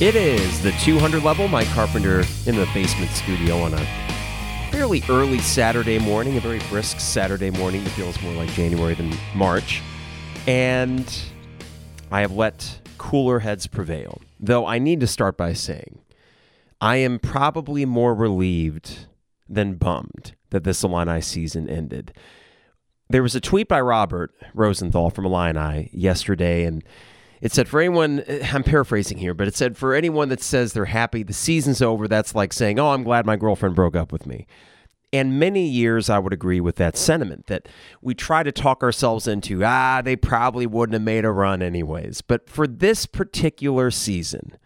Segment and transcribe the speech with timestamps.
[0.00, 1.46] It is the 200 level.
[1.46, 3.86] Mike Carpenter in the basement studio on a
[4.70, 9.14] fairly early Saturday morning, a very brisk Saturday morning that feels more like January than
[9.34, 9.82] March.
[10.46, 11.06] And
[12.10, 14.22] I have let cooler heads prevail.
[14.40, 16.00] Though I need to start by saying
[16.80, 19.06] I am probably more relieved
[19.50, 22.14] than bummed that this Illini season ended.
[23.10, 26.82] There was a tweet by Robert Rosenthal from Illini yesterday, and
[27.40, 30.84] it said, for anyone, I'm paraphrasing here, but it said, for anyone that says they're
[30.86, 34.26] happy the season's over, that's like saying, oh, I'm glad my girlfriend broke up with
[34.26, 34.46] me.
[35.12, 37.68] And many years I would agree with that sentiment that
[38.00, 42.20] we try to talk ourselves into, ah, they probably wouldn't have made a run anyways.
[42.20, 44.56] But for this particular season,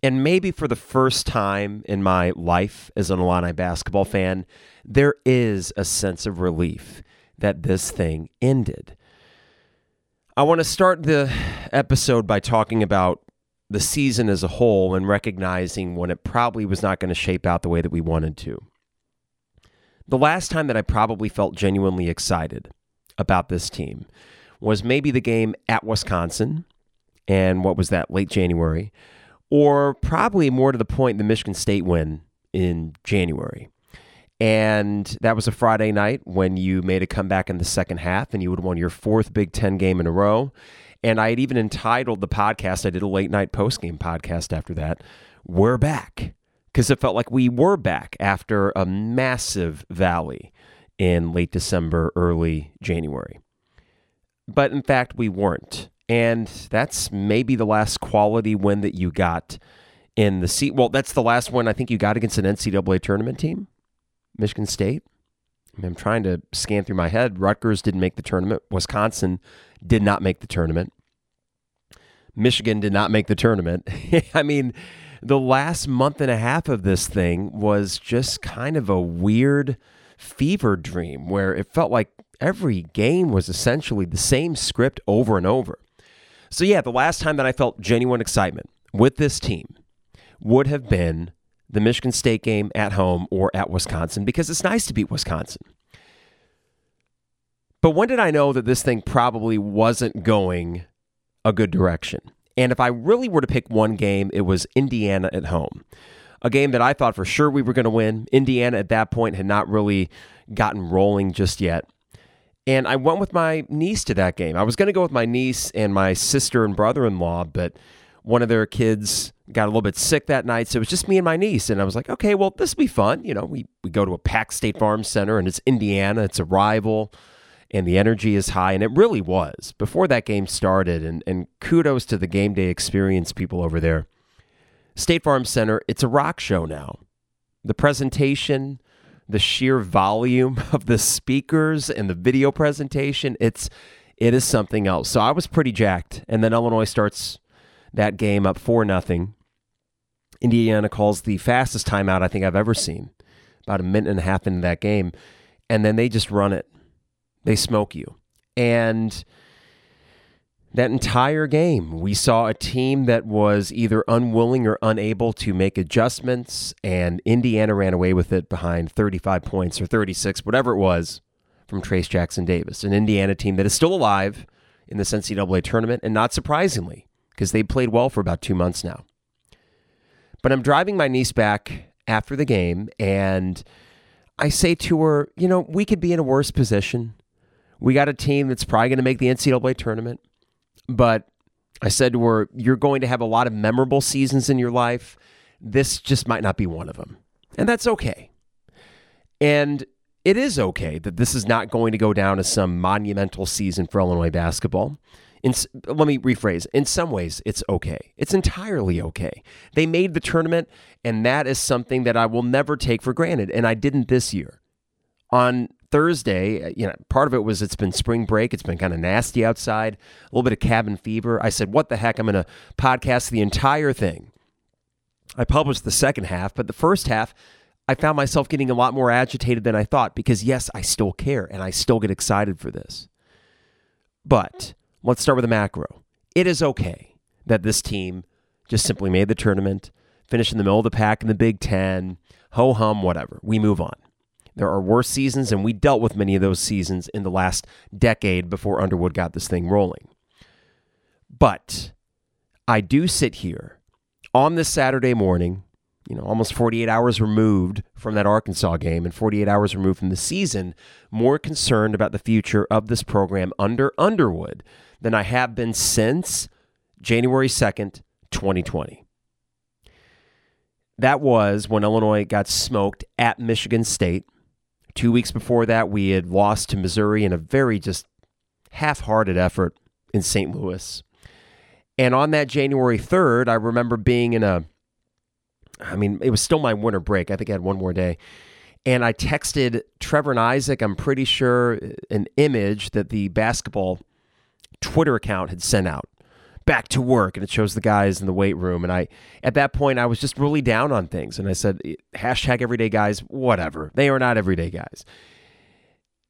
[0.00, 4.46] and maybe for the first time in my life as an Illini basketball fan,
[4.84, 7.02] there is a sense of relief
[7.38, 8.96] that this thing ended.
[10.36, 11.32] I want to start the
[11.70, 13.22] episode by talking about
[13.70, 17.46] the season as a whole and recognizing when it probably was not going to shape
[17.46, 18.60] out the way that we wanted to.
[20.08, 22.70] The last time that I probably felt genuinely excited
[23.16, 24.06] about this team
[24.58, 26.64] was maybe the game at Wisconsin.
[27.28, 28.92] And what was that, late January?
[29.50, 33.68] Or probably more to the point, the Michigan State win in January.
[34.40, 38.34] And that was a Friday night when you made a comeback in the second half
[38.34, 40.52] and you would have won your fourth Big Ten game in a row.
[41.02, 44.56] And I had even entitled the podcast, I did a late night post game podcast
[44.56, 45.02] after that,
[45.44, 46.34] We're Back.
[46.72, 50.52] Because it felt like we were back after a massive valley
[50.98, 53.38] in late December, early January.
[54.48, 55.88] But in fact, we weren't.
[56.08, 59.58] And that's maybe the last quality win that you got
[60.16, 60.74] in the seat.
[60.74, 63.68] Well, that's the last one I think you got against an NCAA tournament team.
[64.36, 65.02] Michigan State.
[65.82, 67.40] I'm trying to scan through my head.
[67.40, 68.62] Rutgers didn't make the tournament.
[68.70, 69.40] Wisconsin
[69.84, 70.92] did not make the tournament.
[72.36, 73.88] Michigan did not make the tournament.
[74.34, 74.72] I mean,
[75.22, 79.76] the last month and a half of this thing was just kind of a weird
[80.16, 85.46] fever dream where it felt like every game was essentially the same script over and
[85.46, 85.78] over.
[86.50, 89.76] So, yeah, the last time that I felt genuine excitement with this team
[90.40, 91.32] would have been
[91.74, 95.62] the Michigan State game at home or at Wisconsin because it's nice to beat Wisconsin.
[97.82, 100.84] But when did I know that this thing probably wasn't going
[101.44, 102.20] a good direction?
[102.56, 105.84] And if I really were to pick one game, it was Indiana at home.
[106.40, 108.26] A game that I thought for sure we were going to win.
[108.32, 110.08] Indiana at that point had not really
[110.54, 111.84] gotten rolling just yet.
[112.66, 114.56] And I went with my niece to that game.
[114.56, 117.44] I was going to go with my niece and my sister and brother in law,
[117.44, 117.76] but
[118.22, 120.68] one of their kids got a little bit sick that night.
[120.68, 121.68] So it was just me and my niece.
[121.68, 123.24] And I was like, okay, well, this will be fun.
[123.24, 126.38] You know, we, we go to a packed State Farm Center and it's Indiana, it's
[126.38, 127.12] a rival,
[127.70, 128.72] and the energy is high.
[128.72, 131.04] And it really was before that game started.
[131.04, 134.06] And, and kudos to the game day experience people over there.
[134.96, 137.00] State Farm Center, it's a rock show now.
[137.64, 138.80] The presentation,
[139.28, 143.68] the sheer volume of the speakers and the video presentation, it's
[144.16, 145.10] it is something else.
[145.10, 146.24] So I was pretty jacked.
[146.28, 147.40] And then Illinois starts
[147.92, 149.33] that game up 4 nothing.
[150.44, 153.08] Indiana calls the fastest timeout I think I've ever seen,
[153.66, 155.10] about a minute and a half into that game.
[155.70, 156.68] And then they just run it.
[157.44, 158.16] They smoke you.
[158.54, 159.24] And
[160.74, 165.78] that entire game, we saw a team that was either unwilling or unable to make
[165.78, 171.22] adjustments, and Indiana ran away with it behind 35 points or 36, whatever it was,
[171.66, 172.84] from Trayce Jackson Davis.
[172.84, 174.44] An Indiana team that is still alive
[174.88, 178.84] in this NCAA tournament, and not surprisingly, because they played well for about two months
[178.84, 179.04] now.
[180.44, 183.64] But I'm driving my niece back after the game, and
[184.38, 187.14] I say to her, you know, we could be in a worse position.
[187.80, 190.20] We got a team that's probably going to make the NCAA tournament.
[190.86, 191.26] But
[191.80, 194.70] I said to her, you're going to have a lot of memorable seasons in your
[194.70, 195.16] life.
[195.62, 197.16] This just might not be one of them.
[197.56, 198.30] And that's okay.
[199.40, 199.82] And
[200.26, 203.86] it is okay that this is not going to go down as some monumental season
[203.86, 204.98] for Illinois basketball.
[205.44, 205.52] In,
[205.86, 206.66] let me rephrase.
[206.72, 207.98] In some ways, it's okay.
[208.16, 209.42] It's entirely okay.
[209.74, 210.70] They made the tournament,
[211.04, 213.50] and that is something that I will never take for granted.
[213.50, 214.62] And I didn't this year.
[215.30, 218.54] On Thursday, uh, you know, part of it was it's been spring break.
[218.54, 221.38] It's been kind of nasty outside, a little bit of cabin fever.
[221.44, 222.18] I said, what the heck?
[222.18, 222.46] I'm going to
[222.78, 224.32] podcast the entire thing.
[225.36, 227.34] I published the second half, but the first half,
[227.86, 231.12] I found myself getting a lot more agitated than I thought because, yes, I still
[231.12, 233.08] care and I still get excited for this.
[234.24, 234.72] But
[235.06, 236.02] Let's start with the macro.
[236.34, 238.24] It is okay that this team
[238.70, 239.90] just simply made the tournament,
[240.26, 242.16] finished in the middle of the pack in the Big Ten,
[242.52, 243.38] ho hum, whatever.
[243.42, 243.92] We move on.
[244.56, 247.66] There are worse seasons, and we dealt with many of those seasons in the last
[247.94, 250.08] decade before Underwood got this thing rolling.
[251.28, 251.92] But
[252.66, 253.80] I do sit here
[254.32, 255.64] on this Saturday morning,
[256.08, 260.08] you know, almost 48 hours removed from that Arkansas game and 48 hours removed from
[260.08, 260.74] the season,
[261.10, 264.62] more concerned about the future of this program under Underwood
[265.04, 266.48] than I have been since
[266.98, 269.04] January 2nd, 2020.
[270.96, 274.24] That was when Illinois got smoked at Michigan State.
[274.94, 278.06] Two weeks before that, we had lost to Missouri in a very just
[278.70, 279.76] half hearted effort
[280.14, 280.56] in St.
[280.56, 281.02] Louis.
[281.98, 284.64] And on that January 3rd, I remember being in a,
[285.80, 287.30] I mean, it was still my winter break.
[287.30, 288.16] I think I had one more day.
[288.86, 291.78] And I texted Trevor and Isaac, I'm pretty sure,
[292.10, 293.98] an image that the basketball
[294.84, 296.08] Twitter account had sent out
[296.66, 298.84] back to work and it shows the guys in the weight room.
[298.84, 299.08] And i
[299.42, 301.38] at that point i was just really down on things.
[301.38, 303.90] And i said eh, hashtag everyday guys whatever.
[303.94, 305.04] They are not everyday guys.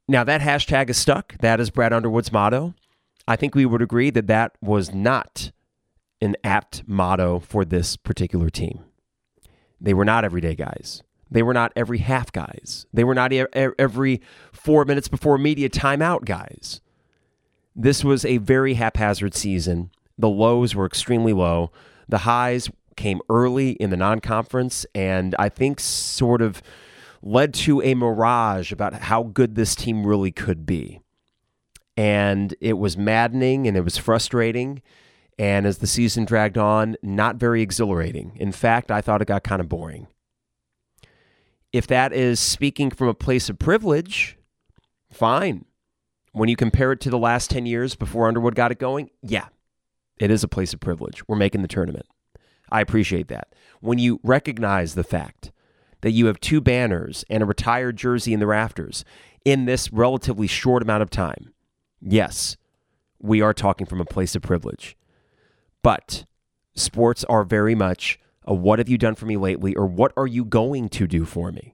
[0.06, 1.36] Now that hashtag is stuck.
[1.38, 2.74] That is brad underwood's motto.
[3.26, 5.50] I think we would agree that that was not
[6.20, 8.84] an apt motto for this particular team.
[9.80, 11.02] They were not everyday guys.
[11.30, 12.86] They were not every half guys.
[12.92, 14.20] They were not every
[14.52, 16.80] four minutes before media timeout guys
[17.74, 19.90] this was a very haphazard season.
[20.16, 21.72] The lows were extremely low.
[22.08, 26.62] The highs came early in the non conference, and I think sort of
[27.22, 31.00] led to a mirage about how good this team really could be.
[31.96, 34.82] And it was maddening and it was frustrating.
[35.38, 38.36] And as the season dragged on, not very exhilarating.
[38.36, 40.06] In fact, I thought it got kind of boring.
[41.72, 44.36] If that is speaking from a place of privilege,
[45.10, 45.64] fine.
[46.34, 49.46] When you compare it to the last 10 years before Underwood got it going, yeah,
[50.18, 51.22] it is a place of privilege.
[51.28, 52.06] We're making the tournament.
[52.72, 53.54] I appreciate that.
[53.80, 55.52] When you recognize the fact
[56.00, 59.04] that you have two banners and a retired jersey in the rafters
[59.44, 61.54] in this relatively short amount of time,
[62.00, 62.56] yes,
[63.20, 64.96] we are talking from a place of privilege.
[65.84, 66.24] But
[66.74, 70.26] sports are very much a what have you done for me lately or what are
[70.26, 71.73] you going to do for me?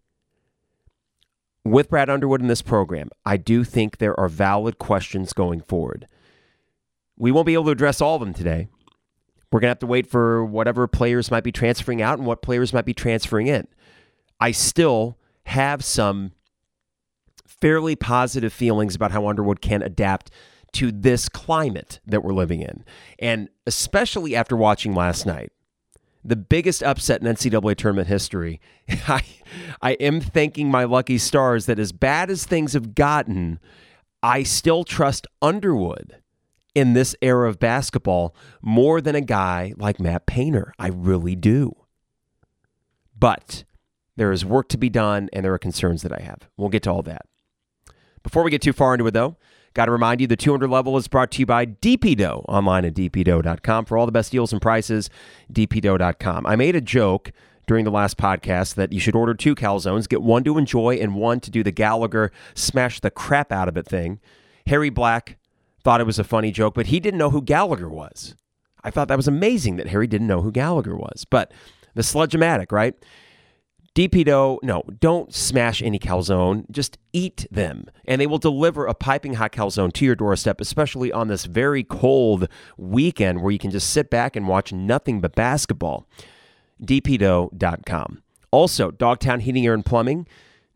[1.64, 6.06] With Brad Underwood in this program, I do think there are valid questions going forward.
[7.16, 8.68] We won't be able to address all of them today.
[9.52, 12.40] We're going to have to wait for whatever players might be transferring out and what
[12.40, 13.66] players might be transferring in.
[14.38, 16.32] I still have some
[17.46, 20.30] fairly positive feelings about how Underwood can adapt
[20.72, 22.84] to this climate that we're living in.
[23.18, 25.52] And especially after watching last night,
[26.24, 28.60] the biggest upset in NCAA tournament history.
[29.08, 29.22] I,
[29.80, 33.58] I am thanking my lucky stars that as bad as things have gotten,
[34.22, 36.16] I still trust Underwood
[36.74, 40.72] in this era of basketball more than a guy like Matt Painter.
[40.78, 41.74] I really do.
[43.18, 43.64] But
[44.16, 46.48] there is work to be done, and there are concerns that I have.
[46.56, 47.26] We'll get to all that.
[48.22, 49.36] Before we get too far into it, though,
[49.74, 52.94] Got to remind you the 200 level is brought to you by DPDough online at
[52.94, 53.84] dpdough.com.
[53.84, 55.10] For all the best deals and prices,
[55.52, 56.46] dpdough.com.
[56.46, 57.32] I made a joke
[57.66, 61.14] during the last podcast that you should order two calzones, get one to enjoy and
[61.14, 64.18] one to do the Gallagher smash the crap out of it thing.
[64.66, 65.36] Harry Black
[65.84, 68.34] thought it was a funny joke, but he didn't know who Gallagher was.
[68.82, 71.24] I thought that was amazing that Harry didn't know who Gallagher was.
[71.24, 71.52] But
[71.94, 72.94] the sledge-o-matic, right?
[73.96, 76.64] DP dough, no, don't smash any calzone.
[76.70, 77.86] Just eat them.
[78.04, 81.82] And they will deliver a piping hot calzone to your doorstep, especially on this very
[81.82, 86.06] cold weekend where you can just sit back and watch nothing but basketball.
[86.80, 88.22] DPDough.com.
[88.52, 90.26] Also, Dogtown Heating, Air, and Plumbing.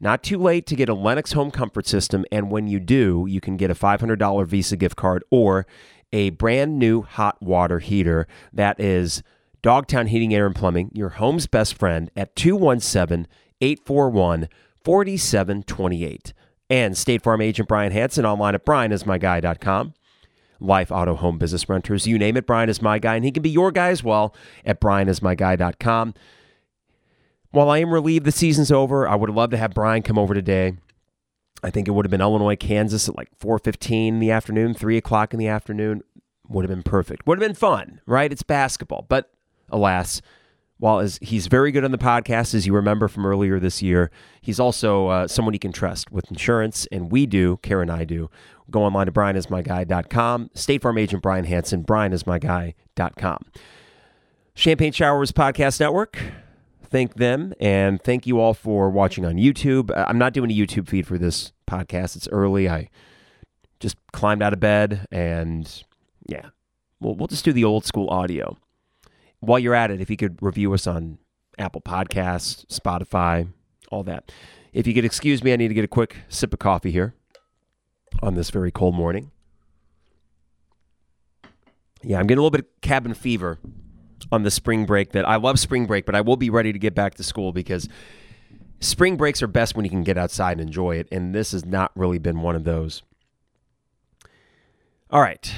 [0.01, 2.25] Not too late to get a Lennox home comfort system.
[2.33, 5.67] And when you do, you can get a $500 Visa gift card or
[6.13, 9.23] a brand new hot water heater that is
[9.65, 13.27] Dogtown Heating, Air, and Plumbing, your home's best friend at 217
[13.63, 14.51] 841
[14.85, 16.35] 4728.
[16.69, 19.95] And State Farm agent Brian Hanson online at brianismyguy.com.
[20.61, 23.43] Life, auto, home, business renters, you name it, Brian is my guy, and he can
[23.43, 24.35] be your guy as well
[24.67, 26.13] at brianismyguy.com.
[27.51, 30.35] While I am relieved the season's over, I would love to have Brian come over
[30.35, 30.75] today.
[31.63, 34.99] I think it would have been Illinois, Kansas at like 4.15 in the afternoon, 3
[34.99, 36.03] o'clock in the afternoon.
[36.51, 37.27] Would have been perfect.
[37.27, 38.31] Would have been fun, right?
[38.31, 39.07] It's basketball.
[39.09, 39.31] But
[39.75, 40.23] alas.
[40.79, 44.11] While as he's very good on the podcast, as you remember from earlier this year,
[44.41, 48.05] he's also uh, someone you can trust with insurance, and we do, Karen and I
[48.05, 48.29] do.
[48.71, 50.51] Go online to brianismyguy.com.
[50.55, 53.39] State Farm agent Brian Hanson, brianismyguy.com.
[54.55, 56.19] Champagne Showers Podcast Network,
[56.83, 59.91] thank them, and thank you all for watching on YouTube.
[59.91, 62.17] Uh, I'm not doing a YouTube feed for this podcast.
[62.17, 62.69] It's early.
[62.69, 62.89] I
[63.81, 65.85] just climbed out of bed, and
[66.29, 66.51] yeah,
[67.01, 68.57] we'll, we'll just do the old school audio
[69.47, 71.19] while you're at it, if you could review us on
[71.59, 73.49] Apple Podcasts, Spotify,
[73.91, 74.33] all that.
[74.73, 77.15] If you could excuse me, I need to get a quick sip of coffee here
[78.23, 79.31] on this very cold morning.
[82.03, 83.59] Yeah, I'm getting a little bit of cabin fever
[84.31, 86.79] on the spring break that I love spring break, but I will be ready to
[86.79, 87.89] get back to school because
[88.81, 91.09] spring breaks are best when you can get outside and enjoy it.
[91.13, 93.03] And this has not really been one of those.
[95.11, 95.53] All right.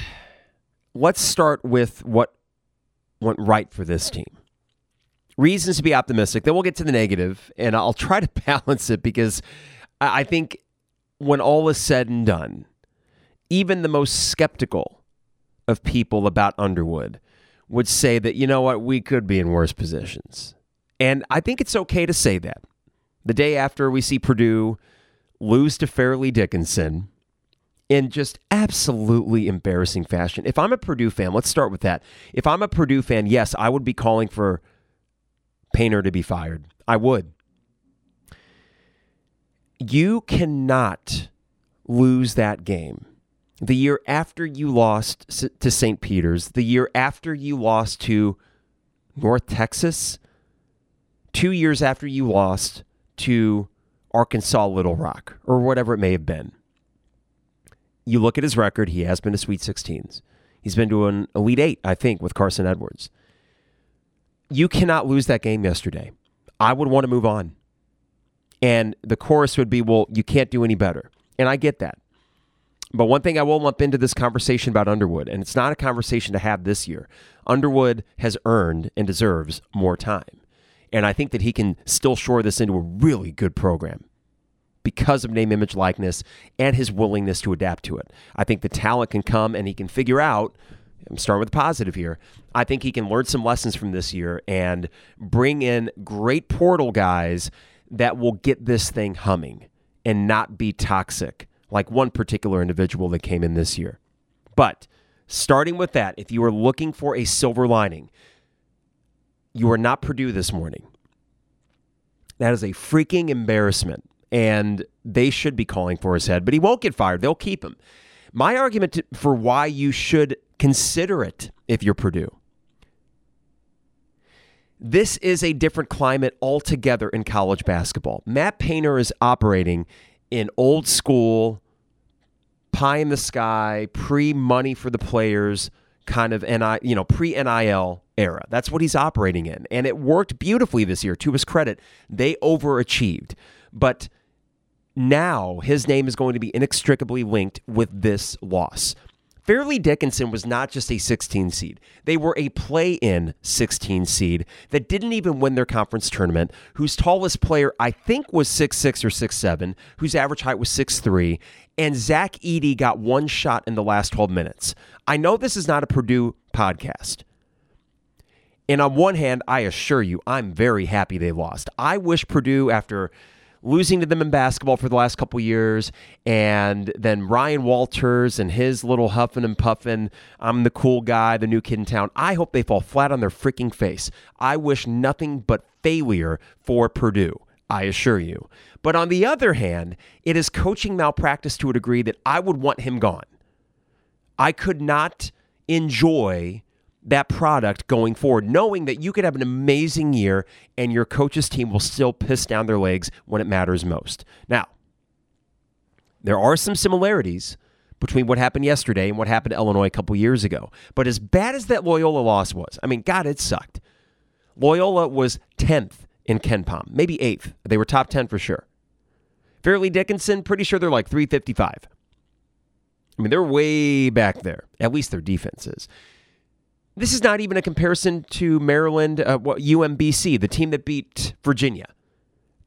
[0.93, 2.33] Let's start with what
[3.19, 4.25] went right for this team.
[5.37, 6.43] Reasons to be optimistic.
[6.43, 9.41] Then we'll get to the negative, and I'll try to balance it because
[10.01, 10.57] I think
[11.19, 12.65] when all is said and done,
[13.49, 15.03] even the most skeptical
[15.67, 17.19] of people about Underwood
[17.69, 20.55] would say that, you know what, we could be in worse positions.
[20.99, 22.63] And I think it's okay to say that.
[23.25, 24.77] The day after we see Purdue
[25.39, 27.09] lose to Fairleigh Dickinson
[27.89, 30.45] in just absolutely embarrassing fashion.
[30.45, 32.03] If I'm a Purdue fan, let's start with that.
[32.33, 34.61] If I'm a Purdue fan, yes, I would be calling for
[35.73, 36.65] Painter to be fired.
[36.87, 37.31] I would.
[39.79, 41.29] You cannot
[41.87, 43.05] lose that game
[43.61, 45.25] the year after you lost
[45.59, 46.01] to St.
[46.01, 48.37] Peter's, the year after you lost to
[49.15, 50.19] North Texas,
[51.33, 52.83] two years after you lost
[53.17, 53.67] to
[54.13, 56.51] Arkansas Little Rock, or whatever it may have been.
[58.07, 60.21] You look at his record, he has been to Sweet 16s.
[60.61, 63.09] He's been to an Elite Eight, I think, with Carsen Edwards.
[64.49, 66.13] You cannot lose that game yesterday.
[66.57, 67.57] I would want to move on.
[68.61, 71.11] And the chorus would be, well, you can't do any better.
[71.37, 71.97] And I get that.
[72.93, 75.75] But one thing I will lump into this conversation about Underwood, and it's not a
[75.75, 77.09] conversation to have this year.
[77.45, 80.23] Underwood has earned and deserves more time.
[80.93, 84.05] And I think that he can still shore this into a really good program
[84.87, 86.23] because of name, image, likeness,
[86.57, 88.09] and his willingness to adapt to it.
[88.37, 90.55] I think the talent can come and he can figure out.
[91.09, 92.19] I'm starting with the positive here.
[92.55, 96.93] I think he can learn some lessons from this year and bring in great portal
[96.93, 97.51] guys
[97.91, 99.67] that will get this thing humming
[100.05, 103.99] and not be toxic like one particular individual that came in this year.
[104.55, 104.87] But
[105.27, 108.09] starting with that, if you are looking for a silver lining,
[109.51, 110.87] you are not Purdue this morning.
[112.37, 114.09] That is a freaking embarrassment.
[114.31, 117.21] And they should be calling for his head, but he won't get fired.
[117.21, 117.77] They'll keep him.
[118.33, 122.37] My argument for why you should consider it if you're Purdue
[124.79, 128.21] this is a different climate altogether in college basketball.
[128.25, 129.85] Matt Painter is operating
[130.29, 131.61] in old school,
[132.71, 135.71] pie in the sky, pre money for the players
[136.05, 138.43] kind of NI, you know, pre NIL era.
[138.49, 139.65] That's what he's operating in.
[139.71, 141.15] And it worked beautifully this year.
[141.17, 141.79] To his credit,
[142.09, 143.33] they overachieved.
[143.73, 144.09] But
[144.97, 148.95] now his name is going to be inextricably linked with this loss.
[149.47, 151.79] Fairleigh Dickinson was not just a 16 seed.
[152.03, 156.97] They were a play in 16 seed that didn't even win their conference tournament, whose
[156.97, 161.39] tallest player, I think, was 6'6 or 6'7, whose average height was 6'3,
[161.77, 164.75] and Zach Edey got one shot in the last 12 minutes.
[165.07, 167.23] I know this is not a Purdue podcast.
[168.67, 171.69] And on one hand, I assure you, I'm very happy they lost.
[171.77, 173.11] I wish Purdue, after
[173.67, 175.91] losing to them in basketball for the last couple years,
[176.25, 180.09] and then Ryan Walters and his little huffing and puffing,
[180.39, 182.09] I'm the cool guy, the new kid in town.
[182.15, 184.09] I hope they fall flat on their freaking face.
[184.39, 187.37] I wish nothing but failure for Purdue.
[187.69, 188.49] I assure you.
[188.81, 192.57] But on the other hand, it is coaching malpractice to a degree that I would
[192.57, 193.25] want him gone.
[194.39, 195.31] I could not
[195.67, 196.63] enjoy
[197.07, 200.45] that product going forward, knowing that you could have an amazing year
[200.77, 204.25] and your coach's team will still piss down their legs when it matters most.
[204.49, 204.67] Now,
[206.21, 207.57] there are some similarities
[207.99, 210.69] between what happened yesterday and what happened to Illinois a couple years ago.
[210.93, 213.79] But as bad as that Loyola loss was, I mean, God, it sucked.
[214.57, 217.53] Loyola was 10th in KenPom, maybe 8th.
[217.63, 218.67] They were top 10 for sure.
[219.63, 221.73] Fairleigh Dickinson, pretty sure they're like 355.
[223.17, 224.65] I mean, they're way back there.
[224.79, 225.87] At least their defense is.
[226.97, 231.85] This is not even a comparison to Maryland, uh, UMBC, the team that beat Virginia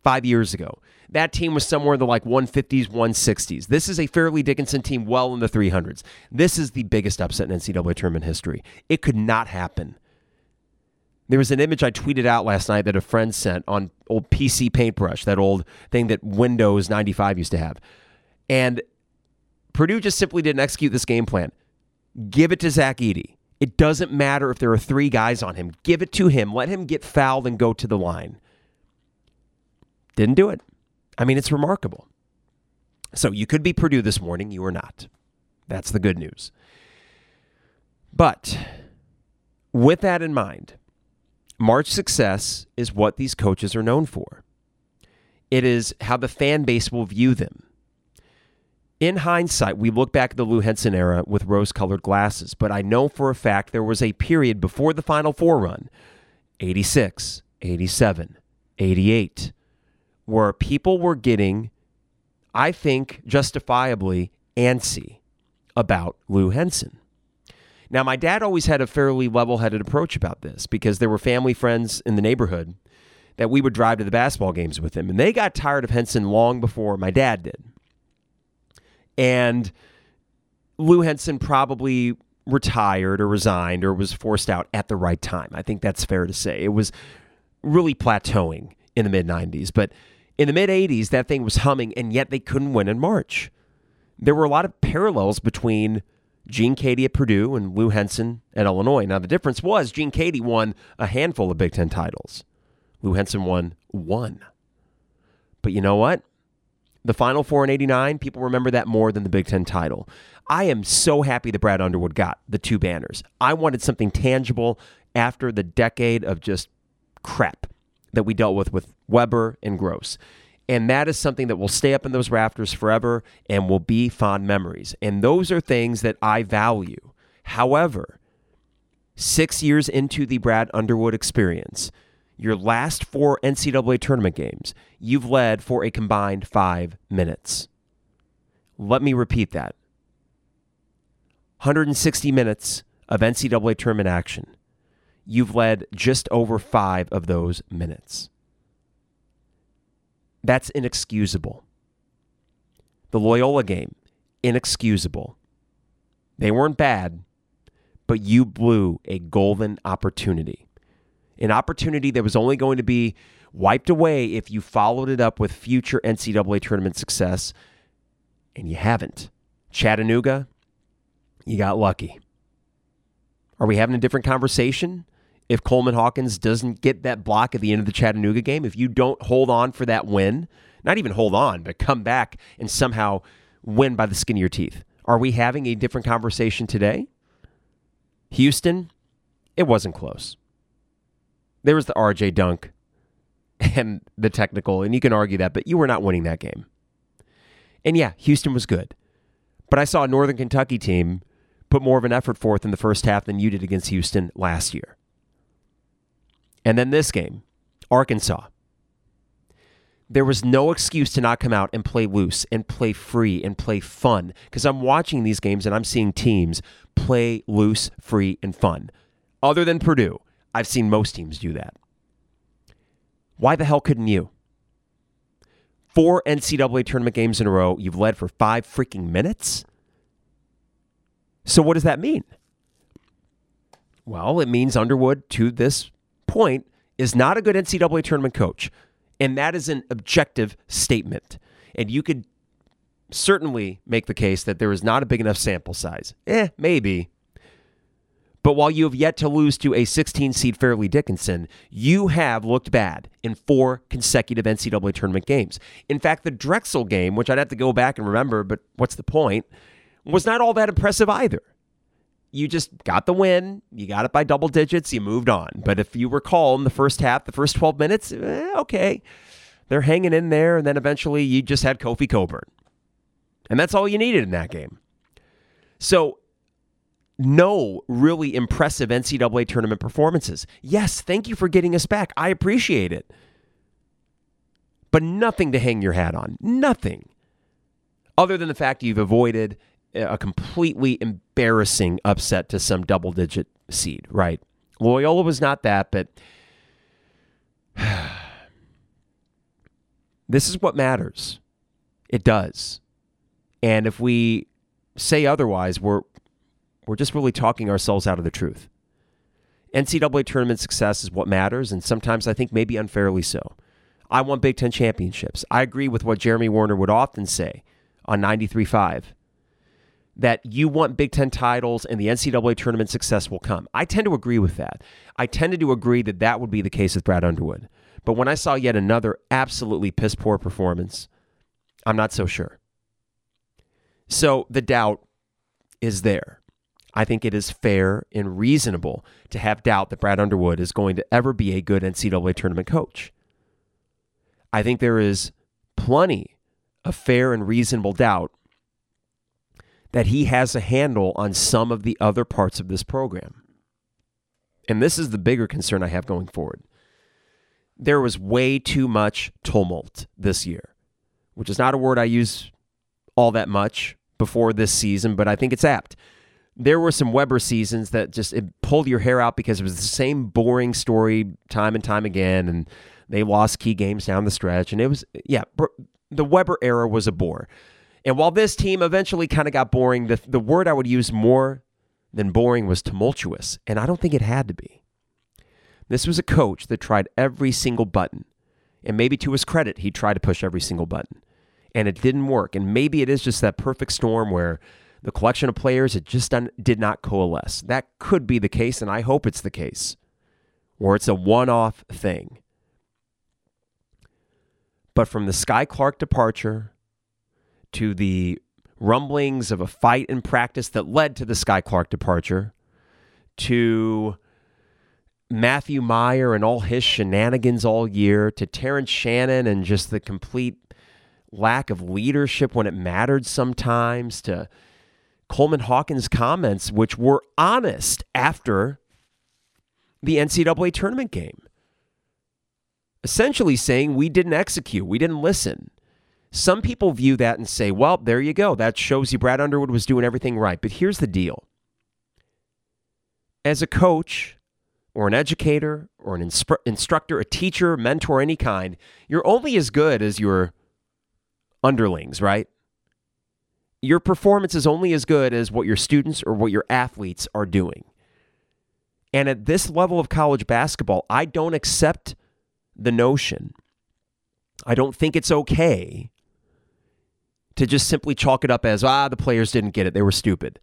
[0.04, 0.78] five years ago.
[1.08, 3.66] That team was somewhere in the like 150s, 160s.
[3.66, 6.02] This is a Fairleigh Dickinson team well in the 300s.
[6.30, 8.62] This is the biggest upset in NCAA tournament history.
[8.88, 9.99] It could not happen.
[11.28, 14.30] There was an image I tweeted out last night that a friend sent on old
[14.30, 17.80] PC Paintbrush, that old thing that Windows 95 used to have.
[18.49, 18.80] And
[19.72, 21.50] Purdue just simply didn't execute this game plan.
[22.30, 23.34] Give it to Zach Edey.
[23.60, 25.72] It doesn't matter if there are three guys on him.
[25.82, 26.52] Give it to him.
[26.52, 28.38] Let him get fouled and go to the line.
[30.16, 30.62] Didn't do it.
[31.18, 32.08] I mean, it's remarkable.
[33.14, 34.50] So you could be Purdue this morning.
[34.50, 35.08] You are not.
[35.68, 36.50] That's the good news.
[38.12, 38.58] But
[39.72, 40.74] with that in mind,
[41.58, 44.42] March success is what these coaches are known for.
[45.50, 47.64] It is how the fan base will view them.
[49.00, 52.71] In hindsight, we look back at the Lou Henson era with rose colored glasses, but
[52.71, 55.88] I know for a fact there was a period before the Final Four run
[56.61, 58.37] 86, 87,
[58.78, 59.52] 88
[60.30, 61.71] where people were getting,
[62.54, 65.16] I think, justifiably antsy
[65.76, 66.99] about Lou Henson.
[67.90, 71.19] Now, my dad always had a fairly level headed approach about this because there were
[71.19, 72.75] family friends in the neighborhood
[73.37, 75.11] that we would drive to the basketball games with him.
[75.11, 77.64] And they got tired of Henson long before my dad did.
[79.20, 79.70] And
[80.78, 85.50] Lou Henson probably retired or resigned or was forced out at the right time.
[85.52, 86.64] I think that's fair to say.
[86.64, 86.90] It was
[87.62, 89.70] really plateauing in the mid 90s.
[89.74, 89.92] But
[90.38, 93.50] in the mid 80s, that thing was humming, and yet they couldn't win in March.
[94.18, 96.02] There were a lot of parallels between
[96.46, 99.04] Gene Keady at Purdue and Lou Henson at Illinois.
[99.04, 102.44] Now, the difference was Gene Keady won a handful of Big Ten titles,
[103.02, 104.40] Lou Henson won one.
[105.60, 106.22] But you know what?
[107.04, 110.09] The Final Four in 89, people remember that more than the Big Ten title.
[110.49, 113.23] I am so happy that Brad Underwood got the two banners.
[113.40, 114.78] I wanted something tangible
[115.14, 116.69] after the decade of just
[117.23, 117.66] crap
[118.12, 120.16] that we dealt with with Weber and Groce.
[120.69, 124.09] And that is something that will stay up in those rafters forever and will be
[124.09, 124.95] fond memories.
[125.02, 127.11] And those are things that I value.
[127.45, 128.21] However,
[129.16, 131.90] six years into the Brad Underwood experience,
[132.40, 137.68] your last four NCAA tournament games, you've led for a combined five minutes.
[138.78, 139.75] Let me repeat that
[141.59, 144.56] 160 minutes of NCAA tournament action.
[145.26, 148.30] You've led just over five of those minutes.
[150.42, 151.62] That's inexcusable.
[153.11, 153.94] The Loyola game,
[154.42, 155.37] inexcusable.
[156.38, 157.23] They weren't bad,
[158.06, 160.69] but you blew a golden opportunity.
[161.40, 163.14] An opportunity that was only going to be
[163.52, 167.52] wiped away if you followed it up with future NCAA tournament success,
[168.54, 169.30] and you haven't.
[169.71, 170.47] Chattanooga,
[171.47, 172.21] you got lucky.
[173.58, 175.04] Are we having a different conversation?
[175.50, 178.76] if Coleman Hawkins doesn't get that block at the end of the Chattanooga game, if
[178.76, 180.47] you don't hold on for that win,
[180.84, 183.21] not even hold on, but come back and somehow
[183.64, 187.08] win by the skin of your teeth, are we having a different conversation today?
[188.30, 188.93] Houston,
[189.56, 190.36] it wasn't close.
[191.62, 192.73] There was the RJ dunk
[193.60, 196.66] and the technical, and you can argue that, but you were not winning that game.
[197.84, 198.94] And yeah, Houston was good.
[199.70, 201.23] But I saw a Northern Kentucky team
[201.70, 204.30] put more of an effort forth in the first half than you did against Houston
[204.34, 204.96] last year.
[206.64, 207.42] And then this game,
[207.90, 208.46] Arkansas.
[210.12, 213.56] There was no excuse to not come out and play loose and play free and
[213.56, 216.60] play fun because I'm watching these games and I'm seeing teams
[216.96, 218.90] play loose, free, and fun.
[219.40, 220.20] Other than Purdue,
[220.54, 221.75] I've seen most teams do that.
[223.36, 224.30] Why the hell couldn't you?
[225.86, 229.65] Four NCAA tournament games in a row, you've led for five freaking minutes?
[231.45, 232.25] So, what does that mean?
[234.04, 235.91] Well, it means Underwood, to this
[236.26, 236.67] point
[236.99, 238.71] is not a good NCAA tournament coach.
[239.19, 241.39] And that is an objective statement.
[241.75, 242.25] And you could
[243.10, 246.15] certainly make the case that there is not a big enough sample size.
[246.26, 247.10] Eh, maybe.
[248.42, 252.44] But while you have yet to lose to a 16 seed Fairleigh Dickinson, you have
[252.44, 255.60] looked bad in four consecutive NCAA tournament games.
[255.88, 258.94] In fact, the Drexel game, which I'd have to go back and remember, but what's
[258.94, 259.44] the point,
[260.04, 261.42] was not all that impressive either
[262.32, 263.62] you just got the win.
[263.72, 264.92] You got it by double digits.
[264.92, 265.48] You moved on.
[265.64, 269.02] But if you recall in the first half, the first 12 minutes, eh, okay,
[269.68, 270.56] they're hanging in there.
[270.56, 272.48] And then eventually you just had Kofi Cockburn.
[273.48, 274.78] And that's all you needed in that game.
[275.78, 276.18] So,
[277.25, 280.47] no really impressive NCAA tournament performances.
[280.63, 282.13] Yes, thank you for getting us back.
[282.17, 283.11] I appreciate it.
[284.91, 286.37] But nothing to hang your hat on.
[286.41, 287.09] Nothing.
[288.19, 289.56] Other than the fact you've avoided
[289.95, 294.41] a completely embarrassing upset to some double digit seed, right?
[294.78, 296.09] Loyola was not that, but
[300.28, 301.41] this is what matters.
[302.09, 302.80] It does.
[303.63, 304.47] And if we
[304.97, 306.02] say otherwise, we're
[306.86, 308.69] we're just really talking ourselves out of the truth.
[309.75, 313.56] NCAA tournament success is what matters, and sometimes I think maybe unfairly so.
[314.10, 315.45] I want Big Ten championships.
[315.50, 317.62] I agree with what Jeremy Werner would often say
[318.06, 319.04] on 93.5
[320.16, 323.69] that you want Big Ten titles and the NCAA tournament success will come.
[323.73, 324.82] I tend to agree with that.
[325.16, 327.69] I tended to agree that that would be the case with Brad Underwood.
[328.04, 331.08] But when I saw yet another absolutely piss poor performance,
[331.86, 332.58] I'm not so sure.
[334.08, 335.06] So the doubt
[335.80, 336.39] is there.
[336.94, 340.96] I think it is fair and reasonable to have doubt that Brad Underwood is going
[340.96, 343.12] to ever be a good NCAA tournament coach.
[344.52, 345.32] I think there is
[345.76, 346.36] plenty
[346.84, 348.32] of fair and reasonable doubt
[349.92, 353.42] that he has a handle on some of the other parts of this program.
[354.68, 356.62] And this is the bigger concern I have going forward.
[357.76, 360.74] There was way too much tumult this year,
[361.34, 362.52] which is not a word I use
[363.16, 365.96] all that much before this season, but I think it's apt.
[366.62, 369.82] There were some Weber seasons that just pulled your hair out because it was the
[369.82, 372.68] same boring story time and time again, and
[373.08, 374.70] they lost key games down the stretch.
[374.70, 375.44] And it was, yeah,
[376.10, 377.49] the Weber era was a bore.
[378.04, 381.10] And while this team eventually kind of got boring, the, the word I would use
[381.10, 381.62] more
[382.12, 383.58] than boring was tumultuous.
[383.66, 384.82] And I don't think it had to be.
[385.88, 388.26] This was a coach that tried every single button.
[388.84, 391.23] And maybe to his credit, he tried to push every single button.
[391.75, 392.54] And it didn't work.
[392.54, 394.60] And maybe it is just that perfect storm where
[395.02, 396.32] the collection of players it just
[396.63, 397.63] did not coalesce.
[397.63, 399.97] That could be the case, and I hope it's the case.
[400.78, 402.39] Or it's a one off thing.
[404.95, 406.73] But from the Skyy Clark departure
[407.73, 408.39] to the
[408.78, 412.52] rumblings of a fight in practice that led to the Skyy Clark departure,
[413.36, 414.17] to
[415.30, 420.56] Matthew Mayer and all his shenanigans all year, to Terrence Shannon and just the complete
[421.30, 424.49] lack of leadership when it mattered sometimes, to
[425.30, 428.80] Coleman Hawkins' comments, which were honest after
[430.02, 431.43] the NCAA tournament game.
[433.04, 435.71] Essentially saying we didn't execute, we didn't listen.
[436.32, 438.56] Some people view that and say, well, there you go.
[438.56, 440.60] That shows you Brad Underwood was doing everything right.
[440.60, 441.45] But here's the deal
[443.45, 444.36] as a coach,
[444.95, 448.76] or an educator, or an instru- instructor, a teacher, mentor, any kind,
[449.08, 450.52] you're only as good as your
[451.62, 452.49] underlings, right?
[453.82, 457.47] Your performance is only as good as what your students or what your athletes are
[457.47, 457.84] doing.
[459.12, 462.14] And at this level of college basketball, I don't accept
[462.76, 463.52] the notion.
[464.66, 466.10] I don't think it's okay
[467.56, 469.95] to just simply chalk it up as, ah, the players didn't get it.
[469.95, 470.60] They were stupid.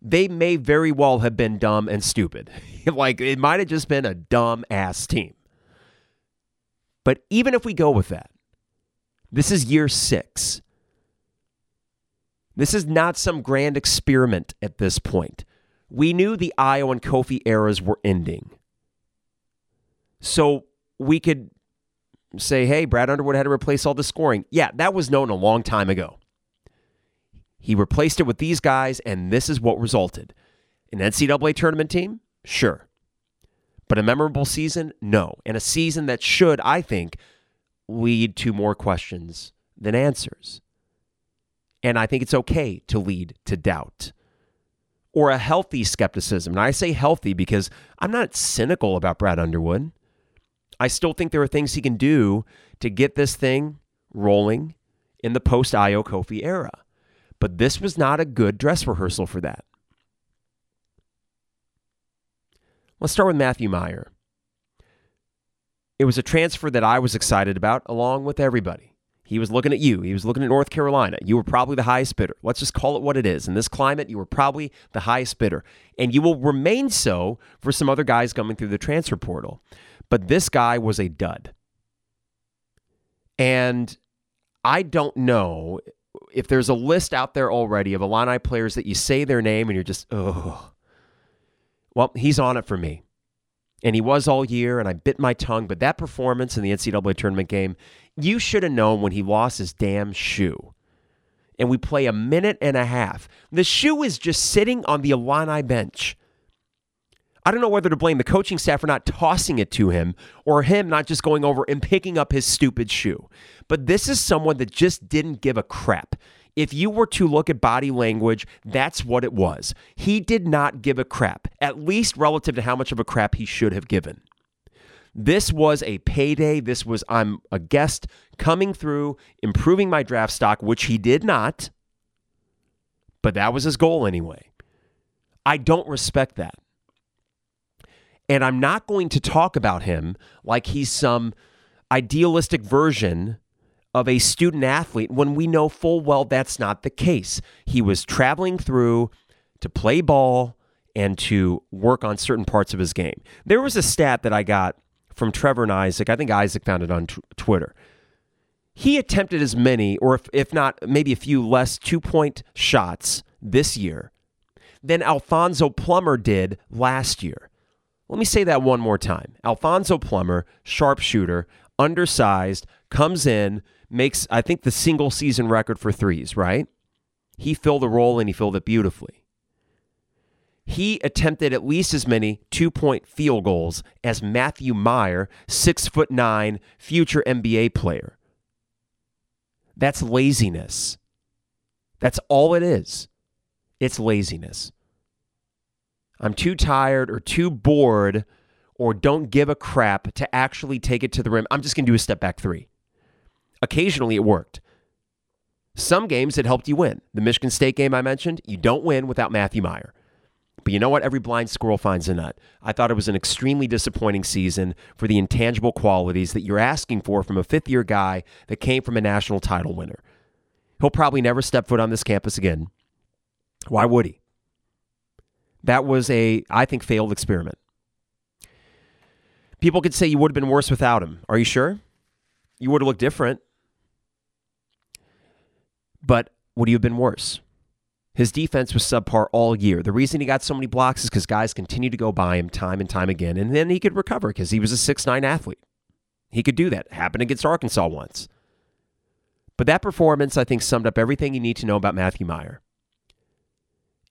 [0.00, 2.50] They may very well have been dumb and stupid.
[2.86, 5.34] like it might have just been a dumb ass team.
[7.04, 8.30] But even if we go with that,
[9.32, 10.62] this is year six.
[12.56, 15.44] This is not some grand experiment at this point.
[15.88, 18.50] We knew the Ayo and Kofi eras were ending.
[20.20, 20.66] So
[20.98, 21.50] we could
[22.38, 24.44] say, hey, Brad Underwood had to replace all the scoring.
[24.50, 26.18] Yeah, that was known a long time ago.
[27.58, 30.32] He replaced it with these guys, and this is what resulted.
[30.92, 32.20] An NCAA tournament team?
[32.44, 32.86] Sure.
[33.88, 34.92] But a memorable season?
[35.00, 35.34] No.
[35.44, 37.16] And a season that should, I think,
[37.88, 40.60] lead to more questions than answers.
[41.82, 44.12] And I think it's okay to lead to doubt
[45.12, 46.52] or a healthy skepticism.
[46.52, 49.92] And I say healthy because I'm not cynical about Brad Underwood.
[50.78, 52.44] I still think there are things he can do
[52.80, 53.78] to get this thing
[54.12, 54.74] rolling
[55.22, 56.70] in the post Ayo Kofi era.
[57.38, 59.64] But this was not a good dress rehearsal for that.
[63.00, 64.12] Let's start with Matthew Mayer.
[65.98, 68.89] It was a transfer that I was excited about, along with everybody.
[69.30, 70.00] He was looking at you.
[70.00, 71.16] He was looking at North Carolina.
[71.24, 72.34] You were probably the highest bidder.
[72.42, 73.46] Let's just call it what it is.
[73.46, 75.62] In this climate, you were probably the highest bidder.
[75.96, 79.62] And you will remain so for some other guys coming through the transfer portal.
[80.08, 81.54] But this guy was a dud.
[83.38, 83.96] And
[84.64, 85.78] I don't know
[86.32, 89.68] if there's a list out there already of Illini players that you say their name
[89.68, 90.72] and you're just, oh,
[91.94, 93.04] well, he's on it for me.
[93.84, 95.66] And he was all year, and I bit my tongue.
[95.66, 97.76] But that performance in the NCAA tournament game,
[98.16, 100.74] you should have known when he lost his damn shoe.
[101.58, 103.28] And we play a minute and a half.
[103.52, 106.16] The shoe is just sitting on the Illini bench.
[107.44, 110.14] I don't know whether to blame the coaching staff for not tossing it to him
[110.44, 113.28] or him not just going over and picking up his stupid shoe.
[113.66, 116.16] But this is someone that just didn't give a crap.
[116.56, 119.74] If you were to look at body language, that's what it was.
[119.94, 123.36] He did not give a crap, at least relative to how much of a crap
[123.36, 124.20] he should have given.
[125.14, 126.60] This was a payday.
[126.60, 128.06] This was, I'm a guest
[128.38, 131.70] coming through, improving my draft stock, which he did not.
[133.22, 134.50] But that was his goal anyway.
[135.44, 136.54] I don't respect that.
[138.28, 141.34] And I'm not going to talk about him like he's some
[141.90, 143.38] idealistic version
[143.92, 147.40] of a student athlete when we know full well that's not the case.
[147.64, 149.10] He was traveling through
[149.60, 150.56] to play ball
[150.94, 153.20] and to work on certain parts of his game.
[153.44, 154.76] There was a stat that I got
[155.20, 156.10] from Trevor and Isaac.
[156.10, 157.76] I think Isaac found it on t- Twitter.
[158.74, 163.22] He attempted as many, or if, if not, maybe a few less two point shots
[163.40, 164.10] this year
[164.82, 167.50] than Alfonso Plummer did last year.
[168.08, 169.34] Let me say that one more time.
[169.44, 171.46] Alfonso Plummer, sharpshooter,
[171.78, 176.66] undersized, comes in, makes, I think, the single season record for threes, right?
[177.40, 179.19] he filled the role and he filled it beautifully.
[180.66, 186.10] He attempted at least as many two point field goals as Matthew Meyer, six foot
[186.10, 188.16] nine, future NBA player.
[189.76, 190.98] That's laziness.
[191.98, 193.08] That's all it is.
[193.78, 194.72] It's laziness.
[196.20, 198.24] I'm too tired or too bored
[198.74, 201.46] or don't give a crap to actually take it to the rim.
[201.50, 202.68] I'm just going to do a step back three.
[203.62, 204.60] Occasionally it worked.
[205.76, 207.00] Some games it helped you win.
[207.14, 209.94] The Michigan State game I mentioned, you don't win without Matthew Mayer.
[210.64, 211.02] But you know what?
[211.02, 212.38] Every blind squirrel finds a nut.
[212.62, 217.02] I thought it was an extremely disappointing season for the intangible qualities that you're asking
[217.02, 220.00] for from a fifth year guy that came from a national title winner.
[220.80, 222.68] He'll probably never step foot on this campus again.
[223.68, 224.20] Why would he?
[225.62, 227.58] That was a, I think, failed experiment.
[229.60, 231.20] People could say you would have been worse without him.
[231.28, 231.80] Are you sure?
[232.58, 233.40] You would have looked different.
[236.02, 237.40] But would you have been worse?
[238.14, 239.82] His defense was subpar all year.
[239.82, 242.50] The reason he got so many blocks is because guys continued to go by him
[242.50, 245.60] time and time again, and then he could recover because he was a six-nine athlete.
[246.30, 246.92] He could do that.
[246.92, 248.28] Happened against Arkansas once.
[249.56, 252.60] But that performance, I think, summed up everything you need to know about Matthew Mayer.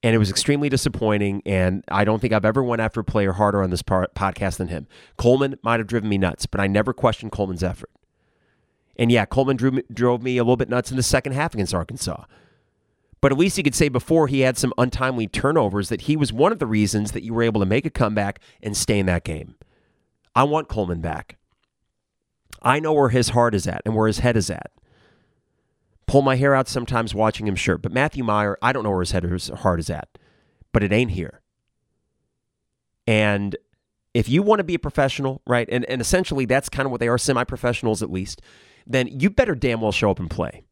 [0.02, 1.42] and it was extremely disappointing.
[1.46, 4.70] And I don't think I've ever went after a player harder on this podcast than
[4.70, 4.88] him.
[5.18, 7.92] Coleman might have driven me nuts, but I never questioned Coleman's effort.
[8.98, 11.74] And yeah, Coleman drew drove me a little bit nuts in the second half against
[11.74, 12.26] Arkansas.
[13.21, 16.32] But at least he could say before he had some untimely turnovers that he was
[16.32, 19.08] one of the reasons that you were able to make a comeback and stay in
[19.08, 19.55] that game.
[20.36, 21.38] I want Coleman back.
[22.62, 24.71] I know where his heart is at and where his head is at
[26.10, 27.84] pull my hair out sometimes watching him shirt.
[27.84, 30.10] But Matthew Mayer, I don't know where his head or his heart is at,
[30.73, 31.41] but it ain't here.
[33.05, 33.55] And
[34.15, 36.99] if you want to be a professional, right, and, and essentially that's kind of what
[36.99, 38.41] they are, semi professionals at least,
[38.88, 40.63] then you better damn well show up and play.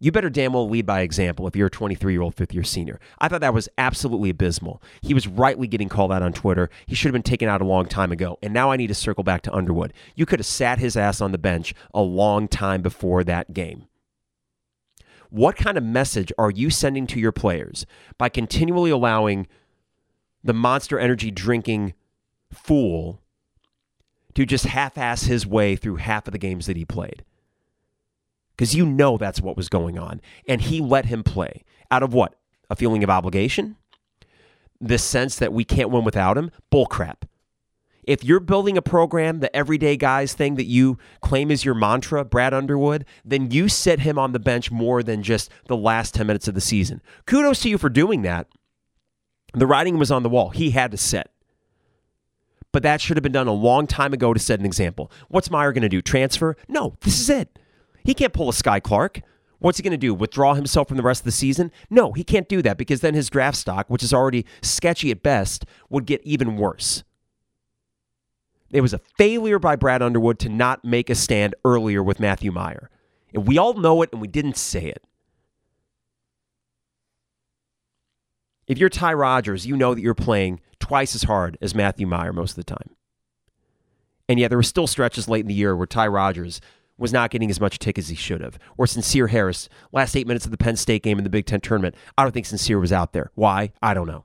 [0.00, 2.62] You better damn well lead by example if you're a 23 year old fifth year
[2.62, 3.00] senior.
[3.18, 4.80] I thought that was absolutely abysmal.
[5.00, 6.70] He was rightly getting called out on Twitter.
[6.86, 8.38] He should have been taken out a long time ago.
[8.42, 9.92] And now I need to circle back to Underwood.
[10.14, 13.86] You could have sat his ass on the bench a long time before that game.
[15.30, 17.84] What kind of message are you sending to your players
[18.16, 19.46] by continually allowing
[20.44, 21.92] the monster energy drinking
[22.52, 23.20] fool
[24.34, 27.24] to just half ass his way through half of the games that he played?
[28.58, 30.20] Because you know that's what was going on.
[30.48, 31.62] And he let him play.
[31.92, 32.34] Out of what?
[32.68, 33.76] A feeling of obligation?
[34.80, 36.50] This sense that we can't win without him?
[36.72, 37.22] Bullcrap.
[38.02, 42.24] If you're building a program, the everyday guys thing that you claim is your mantra,
[42.24, 46.26] Brad Underwood, then you sit him on the bench more than just the last 10
[46.26, 47.00] minutes of the season.
[47.26, 48.48] Kudos to you for doing that.
[49.54, 50.50] The writing was on the wall.
[50.50, 51.30] He had to sit.
[52.72, 55.12] But that should have been done a long time ago to set an example.
[55.28, 56.02] What's Mayer going to do?
[56.02, 56.56] Transfer?
[56.66, 57.58] No, this is it.
[58.08, 59.20] He can't pull a Skyy Clark.
[59.58, 60.14] What's he going to do?
[60.14, 61.70] Withdraw himself from the rest of the season?
[61.90, 65.22] No, he can't do that because then his draft stock, which is already sketchy at
[65.22, 67.04] best, would get even worse.
[68.70, 72.50] It was a failure by Brad Underwood to not make a stand earlier with Matthew
[72.50, 72.88] Mayer.
[73.34, 75.04] And we all know it, and we didn't say it.
[78.66, 82.32] If you're Ty Rodgers, you know that you're playing twice as hard as Matthew Mayer
[82.32, 82.96] most of the time.
[84.30, 86.62] And yet there were still stretches late in the year where Ty Rodgers
[86.98, 88.58] was not getting as much tick as he should have.
[88.76, 91.60] Or Sincere Harris, last eight minutes of the Penn State game in the Big Ten
[91.60, 93.30] tournament, I don't think Sincere was out there.
[93.34, 93.72] Why?
[93.80, 94.24] I don't know.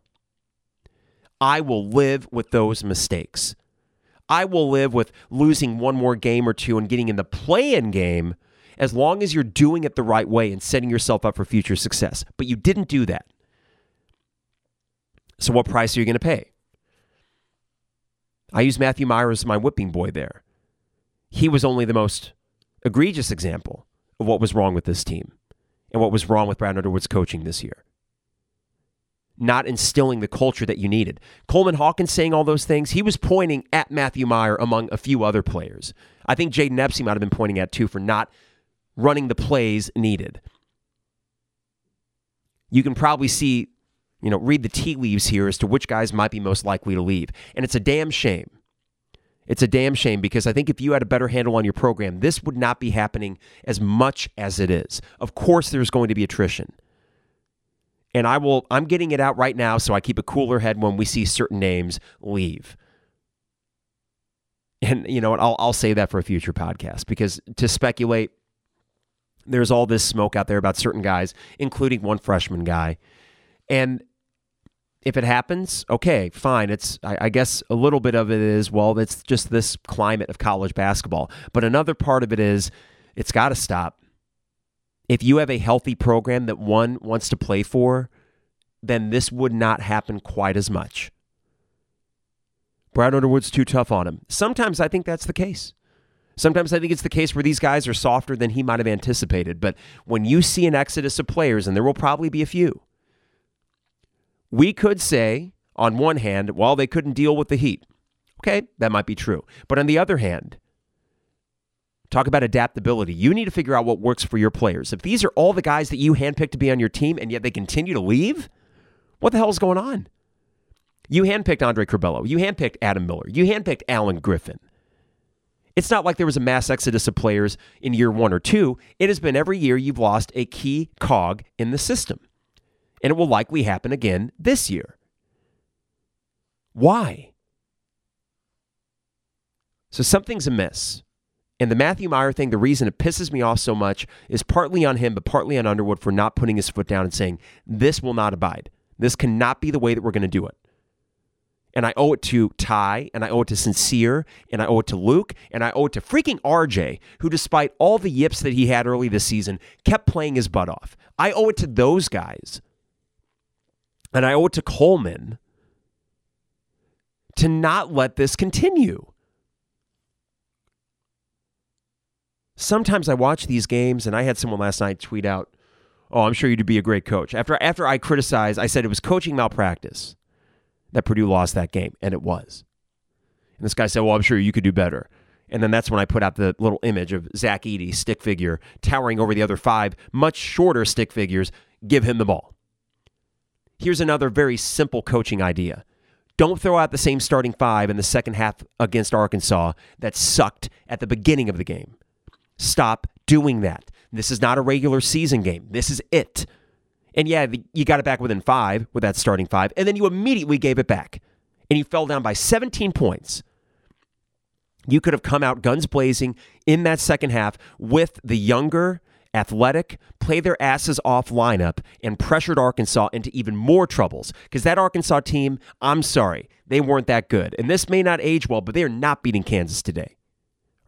[1.40, 3.56] I will live with those mistakes.
[4.30, 7.76] I will live with losing one more game or two and getting in the play
[7.76, 8.36] in game
[8.78, 11.76] as long as you're doing it the right way and setting yourself up for future
[11.76, 12.26] success.
[12.38, 13.26] But you didn't do that.
[15.40, 16.52] So, what price are you going to pay?
[18.54, 20.44] I use Matthew Mayer as my whipping boy there.
[21.30, 22.34] He was only the most
[22.86, 23.88] egregious example
[24.20, 25.34] of what was wrong with this team
[25.92, 27.84] and what was wrong with Brad Underwood's coaching this year
[29.38, 31.20] not instilling the culture that you needed.
[31.48, 35.24] Coleman Hawkins saying all those things, he was pointing at Matthew Mayer among a few
[35.24, 35.94] other players.
[36.26, 38.32] I think Jayden Epsy might have been pointing at too for not
[38.96, 40.40] running the plays needed.
[42.70, 43.70] You can probably see,
[44.22, 46.96] you know, read the tea leaves here as to which guys might be most likely
[46.96, 47.30] to leave.
[47.56, 48.50] And it's a damn shame.
[49.48, 51.74] It's a damn shame because I think if you had a better handle on your
[51.74, 55.02] program, this would not be happening as much as it is.
[55.20, 56.74] Of course, there's going to be attrition
[58.14, 60.82] and I will I'm getting it out right now so I keep a cooler head
[60.82, 62.78] when we see certain names leave.
[64.82, 68.32] And you know what, I'll I'll say that for a future podcast because to speculate
[69.46, 72.98] there's all this smoke out there about certain guys, including one freshman guy.
[73.68, 74.02] And
[75.06, 76.70] if it happens, okay, fine.
[76.70, 80.30] It's I, I, guess a little bit of it is well, it's just this climate
[80.30, 81.30] of college basketball.
[81.52, 82.72] But another part of it is
[83.16, 84.00] it's got to stop.
[85.10, 88.10] if you have a healthy program that one wants to play for,
[88.82, 91.12] then this would not happen quite as much.
[92.94, 94.22] Brad Underwood's too tough on him.
[94.30, 95.74] Sometimes I think that's the case.
[96.36, 98.88] Sometimes I think it's the case where these guys are softer than he might have
[98.88, 99.60] anticipated.
[99.60, 102.82] But when you see an exodus of players, and there will probably be a few,
[104.54, 107.88] we could say, on one hand, well, they couldn't deal with the heat.
[108.40, 109.44] Okay, that might be true.
[109.68, 110.58] But on the other hand,
[112.12, 113.16] talk about adaptability.
[113.16, 114.94] You need to figure out what works for your players.
[114.94, 117.32] If these are all the guys that you handpicked to be on your team and
[117.32, 118.48] yet they continue to leave,
[119.22, 120.08] what the hell is going on?
[121.10, 122.28] You handpicked Andre Curbelo.
[122.28, 123.28] You handpicked Adam Miller.
[123.28, 124.60] You handpicked Alan Griffin.
[125.76, 128.78] It's not like there was a mass exodus of players in year one or two.
[129.00, 132.20] It has been every year you've lost a key cog in the system.
[133.04, 134.98] And it will likely happen again this year.
[136.74, 137.34] Why?
[139.92, 141.04] So something's amiss.
[141.60, 144.84] And the Matthew Mayer thing, the reason it pisses me off so much is partly
[144.84, 148.02] on him, but partly on Underwood for not putting his foot down and saying, this
[148.02, 148.70] will not abide.
[148.98, 150.58] This cannot be the way that we're going to do it.
[151.76, 154.80] And I owe it to Ty, and I owe it to Sencire, and I owe
[154.80, 158.42] it to Luke, and I owe it to freaking RJ, who, despite all the yips
[158.42, 160.96] that he had early this season, kept playing his butt off.
[161.18, 162.62] I owe it to those guys.
[164.14, 165.38] And I owe it to Coleman
[167.36, 169.08] to not let this continue.
[172.56, 175.56] Sometimes I watch these games, and I had someone last night tweet out,
[176.12, 178.90] "Oh, I'm sure you'd be a great coach." After after I criticized, I said it
[178.90, 180.16] was coaching malpractice
[180.94, 182.64] that Purdue lost that game, and it was.
[183.58, 185.10] And this guy said, Well, I'm sure you could do better.
[185.50, 188.60] And then that's when I put out the little image of Zach Edey, stick figure,
[188.82, 191.52] towering over the other five, much shorter stick figures.
[191.86, 192.54] Give him the ball.
[193.84, 195.84] Here's another very simple coaching idea.
[196.38, 200.70] Don't throw out the same starting five in the second half against Arkansas that sucked
[200.88, 201.96] at the beginning of the game.
[202.58, 203.92] Stop doing that.
[204.10, 205.68] This is not a regular season game.
[205.70, 206.46] This is it.
[207.14, 210.06] And yeah, you got it back within five with that starting five, and then you
[210.06, 211.22] immediately gave it back.
[211.70, 213.44] And you fell down by 17 points.
[214.88, 219.02] You could have come out guns blazing in that second half with the younger,
[219.34, 224.34] athletic, play their asses off lineup and pressured Arkansas into even more troubles.
[224.44, 227.56] Because that Arkansas team, I'm sorry, they weren't that good.
[227.58, 230.16] And this may not age well, but they are not beating Kansas today.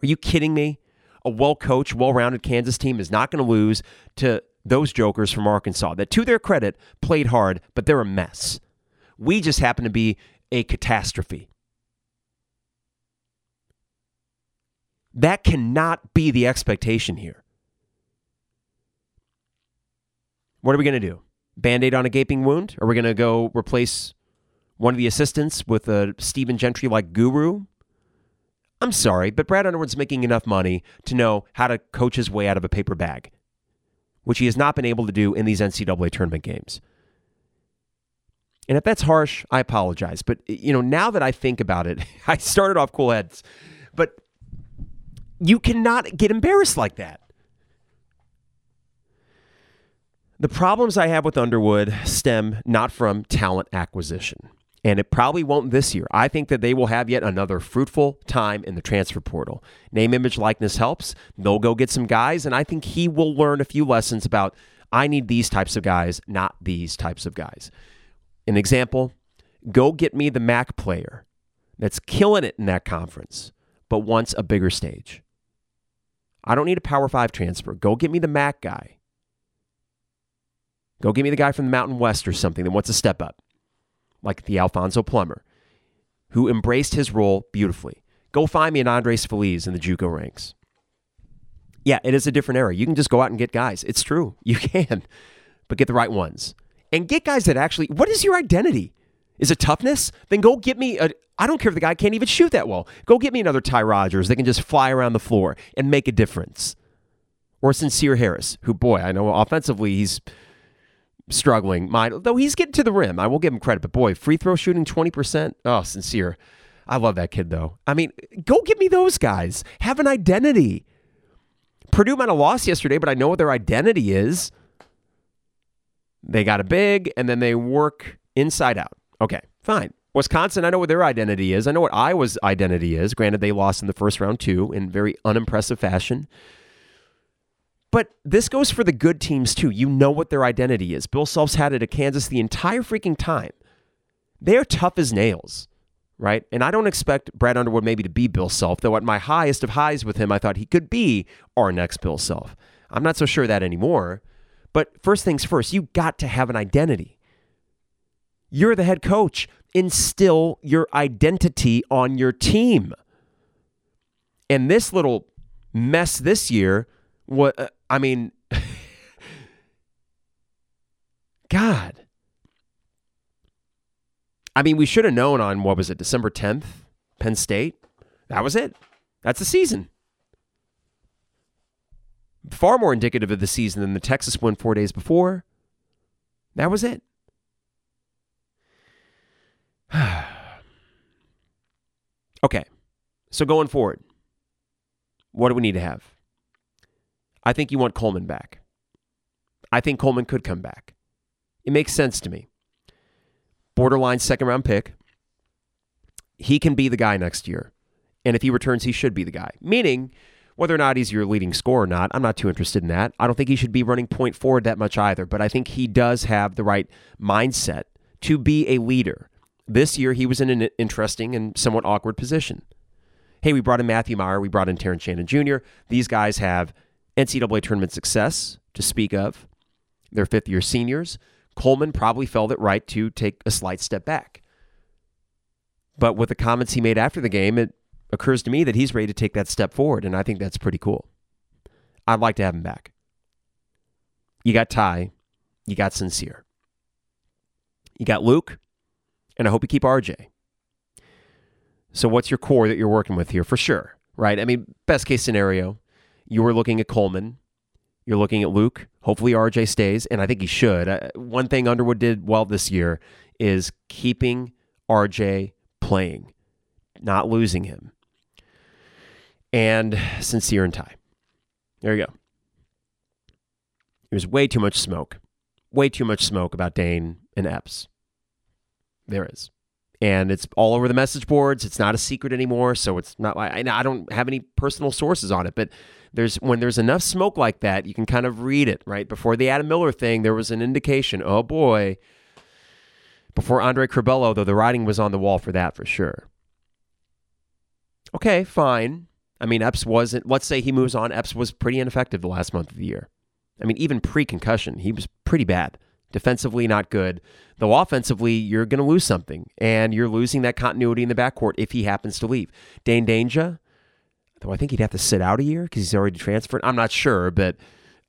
[0.03, 0.79] Are you kidding me?
[1.23, 3.81] A well coached, well rounded Kansas team is not going to lose
[4.17, 8.59] to those jokers from Arkansas that, to their credit, played hard, but they're a mess.
[9.17, 10.17] We just happen to be
[10.51, 11.49] a catastrophe.
[15.13, 17.44] That cannot be the expectation here.
[20.65, 21.21] What are we going to do?
[21.55, 22.75] Band aid on a gaping wound?
[22.81, 24.15] Are we going to go replace
[24.77, 27.65] one of the assistants with a Stephen Gentry like guru?
[28.81, 32.47] I'm sorry, but Brad Underwood's making enough money to know how to coach his way
[32.47, 33.31] out of a paper bag
[34.25, 36.81] which he has not been able to do in these NCAA tournament games.
[38.67, 40.23] And if that's harsh, I apologize.
[40.23, 43.43] But you know, now that I think about it, I started off cool heads,
[43.95, 44.15] but
[45.39, 47.21] you cannot get embarrassed like that.
[50.39, 54.49] The problems I have with Underwood stem not from talent acquisition
[54.85, 56.05] and it probably won't this year.
[56.11, 59.63] I think that they will have yet another fruitful time in the transfer portal.
[59.91, 61.15] Name, image, likeness helps.
[61.39, 64.53] They'll go get some guys, and I think he will learn a few lessons about
[64.91, 67.71] I need these types of guys, not these types of guys.
[68.47, 69.11] An example
[69.71, 71.25] go get me the MAC player
[71.79, 73.51] that's killing it in that conference,
[73.89, 75.23] but wants a bigger stage.
[76.43, 77.73] I don't need a Power Five transfer.
[77.73, 78.94] Go get me the MAC guy.
[81.05, 83.21] Go get me the guy from the Mountain West or something that wants to step
[83.21, 83.39] up
[84.23, 85.43] like the Alfonso Plummer,
[86.31, 88.01] who embraced his role beautifully.
[88.31, 90.55] Go find me an Andres Feliz in the JUCO ranks.
[91.83, 92.73] Yeah, it is a different era.
[92.73, 93.83] You can just go out and get guys.
[93.83, 94.35] It's true.
[94.43, 95.03] You can,
[95.67, 96.55] but get the right ones.
[96.91, 98.91] And get guys that actually, what is your identity?
[99.37, 100.11] Is it toughness?
[100.29, 101.11] Then go get me a.
[101.37, 102.87] I don't care if the guy can't even shoot that well.
[103.05, 106.07] Go get me another Ty Rodgers that can just fly around the floor and make
[106.07, 106.75] a difference.
[107.61, 110.19] Or Sencire Harris, who, boy, I know offensively he's
[111.29, 111.89] struggling.
[111.89, 113.19] Mine, though he's getting to the rim.
[113.19, 115.53] I will give him credit, but boy, free throw shooting 20%.
[115.65, 116.35] Oh, Sencire.
[116.87, 117.79] I love that kid though.
[117.87, 118.11] I mean,
[118.45, 119.63] go get me those guys.
[119.81, 120.85] Have an identity.
[121.91, 124.51] Purdue might have lost yesterday, but I know what their identity is.
[126.21, 128.93] They got a big and then they work inside out.
[129.21, 129.93] Okay, fine.
[130.13, 131.67] Wisconsin, I know what their identity is.
[131.67, 133.13] I know what Iowa's identity is.
[133.13, 136.27] Granted, they lost in the first round too in very unimpressive fashion.
[137.95, 139.69] But this goes for the good teams too.
[139.69, 141.07] You know what their identity is.
[141.07, 143.51] Bill Self's had it at Kansas the entire freaking time.
[144.41, 145.69] They're tough as nails,
[146.17, 146.43] right?
[146.51, 149.63] And I don't expect Brad Underwood maybe to be Bill Self, though at my highest
[149.63, 151.25] of highs with him, I thought he could be
[151.55, 152.53] our next Bill Self.
[152.91, 154.21] I'm not so sure that anymore.
[154.73, 157.17] But first things first, you got to have an identity.
[158.49, 159.47] You're the head coach.
[159.73, 162.93] Instill your identity on your team.
[164.49, 165.27] And this little
[165.73, 166.89] mess this year,
[167.27, 168.31] what I mean,
[171.49, 172.05] God.
[174.55, 176.63] I mean, we should have known on what was it, December 10th,
[177.19, 177.75] Penn State.
[178.29, 178.75] That was it.
[179.21, 179.89] That's the season.
[182.49, 185.43] Far more indicative of the season than the Texas win four days before.
[186.55, 187.01] That was it.
[192.43, 192.63] okay.
[193.31, 194.01] So going forward,
[195.31, 196.14] what do we need to have?
[197.45, 198.61] I think you want Coleman back.
[199.71, 200.95] I think Coleman could come back.
[201.63, 202.49] It makes sense to me.
[203.75, 204.93] Borderline second round pick.
[206.37, 207.71] He can be the guy next year.
[208.23, 209.51] And if he returns, he should be the guy.
[209.61, 210.11] Meaning,
[210.55, 213.13] whether or not he's your leading scorer or not, I'm not too interested in that.
[213.19, 215.69] I don't think he should be running point forward that much either, but I think
[215.69, 216.87] he does have the right
[217.21, 217.83] mindset
[218.21, 219.29] to be a leader.
[219.67, 222.61] This year, he was in an interesting and somewhat awkward position.
[223.41, 225.57] Hey, we brought in Matthew Mayer, we brought in Terrence Shannon Jr.
[225.89, 226.73] These guys have
[227.17, 229.47] NCAA tournament success to speak of.
[230.11, 231.17] They're fifth year seniors.
[231.55, 234.43] Coleman probably felt it right to take a slight step back.
[235.97, 237.73] But with the comments he made after the game, it
[238.11, 240.57] occurs to me that he's ready to take that step forward, and I think that's
[240.57, 241.07] pretty cool.
[242.07, 242.91] I'd like to have him back.
[244.43, 245.11] You got Ty,
[245.65, 246.41] you got Sencire,
[247.97, 248.59] you got Luke,
[249.37, 250.27] and I hope you keep RJ.
[251.93, 254.39] So, what's your core that you're working with here for sure, right?
[254.39, 255.79] I mean, best case scenario,
[256.27, 257.37] you were looking at Coleman,
[258.05, 258.87] you're looking at Luke.
[259.01, 261.11] Hopefully, RJ stays, and I think he should.
[261.15, 262.99] One thing Underwood did well this year
[263.39, 264.51] is keeping
[264.89, 266.33] RJ playing,
[267.01, 267.91] not losing him
[269.55, 270.95] and Sencire and Ty.
[271.79, 272.13] There you go.
[274.09, 275.19] There's way too much smoke.
[275.71, 277.87] Way too much smoke about Dain and Epps.
[279.07, 279.51] There is.
[280.01, 281.63] And it's all over the message boards.
[281.63, 282.75] It's not a secret anymore.
[282.75, 285.69] So it's not like I don't have any personal sources on it, but
[286.15, 289.07] there's when there's enough smoke like that, you can kind of read it, right?
[289.07, 291.97] Before the Adam Miller thing, there was an indication, oh boy.
[293.35, 296.29] Before Andre Curbelo, though, the writing was on the wall for that for sure.
[298.15, 299.07] Okay, fine.
[299.41, 301.11] I mean, Epps wasn't, let's say he moves on.
[301.11, 303.09] Epps was pretty ineffective the last month of the year.
[303.61, 305.77] I mean, even pre concussion, he was pretty bad.
[306.13, 307.19] Defensively, not good.
[307.57, 311.53] Though offensively, you're going to lose something, and you're losing that continuity in the backcourt
[311.57, 312.51] if he happens to leave.
[312.85, 313.59] Dain Dainja,
[314.45, 316.61] though I think he'd have to sit out a year because he's already transferred.
[316.63, 317.57] I'm not sure, but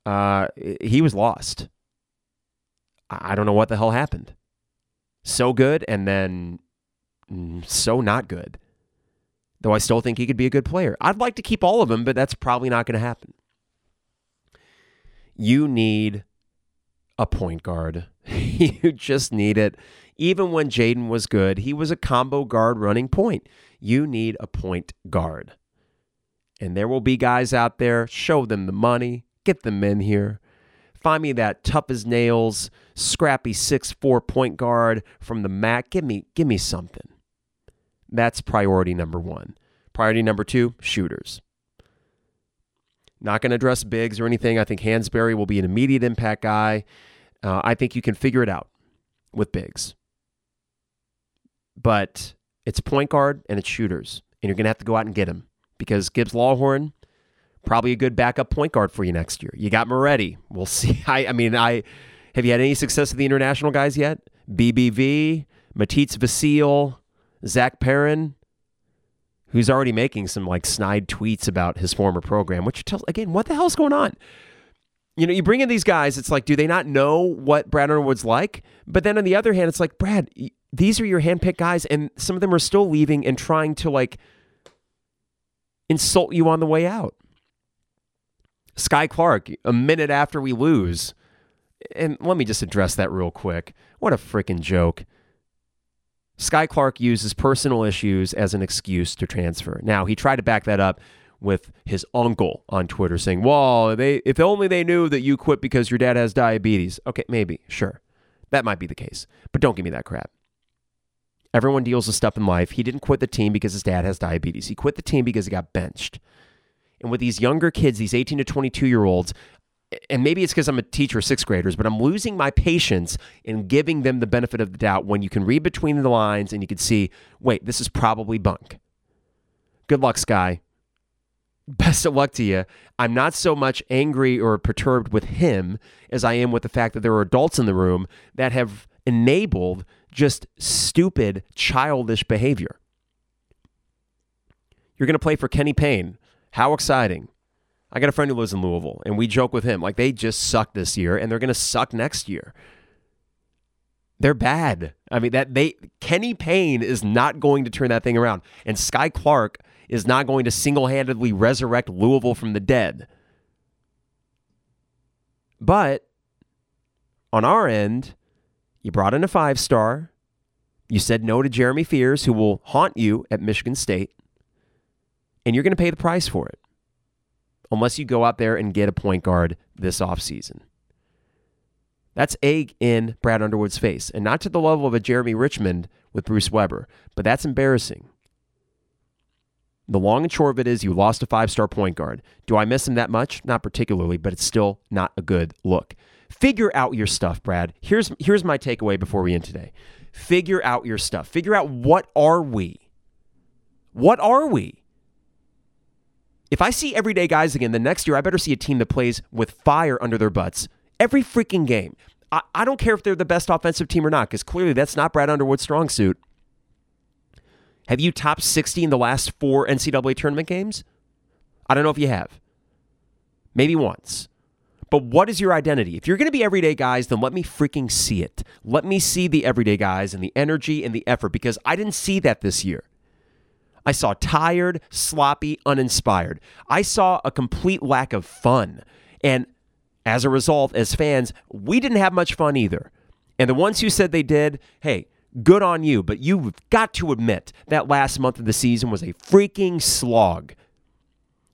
[0.05, 0.47] uh,
[0.81, 1.67] he was lost.
[3.09, 4.35] I don't know what the hell happened.
[5.23, 6.59] So good, and then
[7.31, 8.57] mm, so not good
[9.61, 10.95] though I still think he could be a good player.
[11.01, 13.33] I'd like to keep all of them, but that's probably not going to happen.
[15.35, 16.23] You need
[17.17, 18.05] a point guard.
[18.27, 19.75] you just need it.
[20.15, 23.47] Even when Jayden was good, he was a combo guard running point.
[23.79, 25.53] You need a point guard.
[26.59, 30.39] And there will be guys out there, show them the money, get them in here.
[30.99, 35.91] Find me that tough as nails, scrappy six four point guard from the MAC.
[35.91, 37.07] Give me, give me something.
[38.09, 39.55] That's priority number one.
[39.93, 41.41] Priority number two, shooters.
[43.19, 44.59] Not going to address bigs or anything.
[44.59, 46.83] I think Hansberry will be an immediate impact guy.
[47.43, 48.67] Uh, I think you can figure it out
[49.33, 49.95] with bigs.
[51.75, 52.33] But
[52.65, 54.21] it's point guard and it's shooters.
[54.41, 55.47] And you're going to have to go out and get them
[55.77, 56.93] because Gibbs Lawhorn,
[57.65, 59.51] probably a good backup point guard for you next year.
[59.55, 60.37] You got Moretti.
[60.49, 61.03] We'll see.
[61.07, 61.83] I, I mean, I
[62.35, 64.19] have you had any success with the international guys yet?
[64.51, 66.99] BBV, Matisse Vasile,
[67.45, 68.35] Zach Perrin,
[69.47, 73.47] who's already making some like snide tweets about his former program, which tells again, what
[73.47, 74.13] the hell's going on?
[75.15, 77.89] You know, you bring in these guys, it's like, do they not know what Brad
[77.89, 78.63] Underwood's like?
[78.85, 80.29] But then on the other hand, it's like, Brad,
[80.71, 83.89] these are your handpicked guys, and some of them are still leaving and trying to
[83.89, 84.17] like
[85.89, 87.15] insult you on the way out.
[88.75, 91.13] Skyy Clark, a minute after we lose,
[91.95, 93.73] and let me just address that real quick.
[93.99, 95.05] What a freaking joke.
[96.37, 99.79] Skyy Clark uses personal issues as an excuse to transfer.
[99.83, 101.01] Now, he tried to back that up
[101.39, 105.61] with his uncle on Twitter saying, Well, they if only they knew that you quit
[105.61, 106.99] because your dad has diabetes.
[107.07, 108.01] Okay, maybe, sure.
[108.51, 109.27] That might be the case.
[109.51, 110.31] But don't give me that crap.
[111.57, 112.69] Everyone deals with stuff in life.
[112.71, 114.67] He didn't quit the team because his dad has diabetes.
[114.67, 116.19] He quit the team because he got benched.
[117.01, 119.33] And with these younger kids, these 18 to 22 year olds,
[120.07, 123.17] and maybe it's because I'm a teacher of sixth graders, but I'm losing my patience
[123.43, 126.53] in giving them the benefit of the doubt when you can read between the lines
[126.53, 128.77] and you can see, wait, this is probably bunk.
[129.87, 130.59] Good luck, Skyy.
[131.67, 132.65] best of luck to you.
[132.99, 135.79] I'm not so much angry or perturbed with him
[136.11, 138.87] as I am with the fact that there are adults in the room that have
[139.07, 142.79] enabled just stupid, childish behavior.
[144.97, 146.17] You're going to play for Kenny Payne.
[146.51, 147.27] How exciting.
[147.91, 150.11] I got a friend who lives in Louisville, and we joke with him like they
[150.11, 152.53] just suck this year, and they're going to suck next year.
[154.19, 154.93] They're bad.
[155.11, 158.75] I mean that they Kenny Payne is not going to turn that thing around, and
[158.75, 163.07] Skyy Clark is not going to single-handedly resurrect Louisville from the dead.
[165.61, 166.07] But
[167.31, 168.15] on our end,
[168.81, 170.11] you brought in a five-star.
[170.89, 174.11] You said no to Jeremy Fears, who will haunt you at Michigan State,
[175.45, 176.59] and you're going to pay the price for it
[177.71, 180.59] unless you go out there and get a point guard this offseason.
[182.13, 185.87] That's egg in Brad Underwood's face, and not to the level of a Jereme Richmond
[186.13, 188.09] with Bruce Weber, but that's embarrassing.
[189.87, 192.21] The long and short of it is you lost a five star point guard.
[192.45, 193.45] Do I miss him that much?
[193.45, 195.95] Not particularly, but it's still not a good look.
[196.29, 197.73] Figure out your stuff, Brad.
[197.81, 199.71] Here's, here's my takeaway before we end today.
[200.11, 201.27] Figure out your stuff.
[201.27, 202.79] Figure out what are we?
[203.93, 204.83] What are we?
[206.49, 208.87] If I see everyday guys again, the next year I better see a team that
[208.87, 210.67] plays with fire under their butts
[210.99, 211.95] every freaking game.
[212.31, 214.95] I, I don't care if they're the best offensive team or not, because clearly that's
[214.95, 216.17] not Brad Underwood's strong suit.
[217.87, 220.83] Have you topped 60 in the last four NCAA tournament games?
[221.69, 222.39] I don't know if you have.
[223.55, 224.27] Maybe once.
[224.89, 225.97] But what is your identity?
[225.97, 228.43] If you're going to be everyday guys, then let me freaking see it.
[228.63, 231.93] Let me see the everyday guys and the energy and the effort because I didn't
[231.93, 232.83] see that this year.
[233.85, 236.41] I saw tired, sloppy, uninspired.
[236.69, 238.83] I saw a complete lack of fun.
[239.23, 239.45] And
[240.05, 242.91] as a result, as fans, we didn't have much fun either.
[243.39, 245.07] And the ones who said they did, hey,
[245.43, 246.03] good on you.
[246.03, 250.53] But you've got to admit that last month of the season was a freaking slog.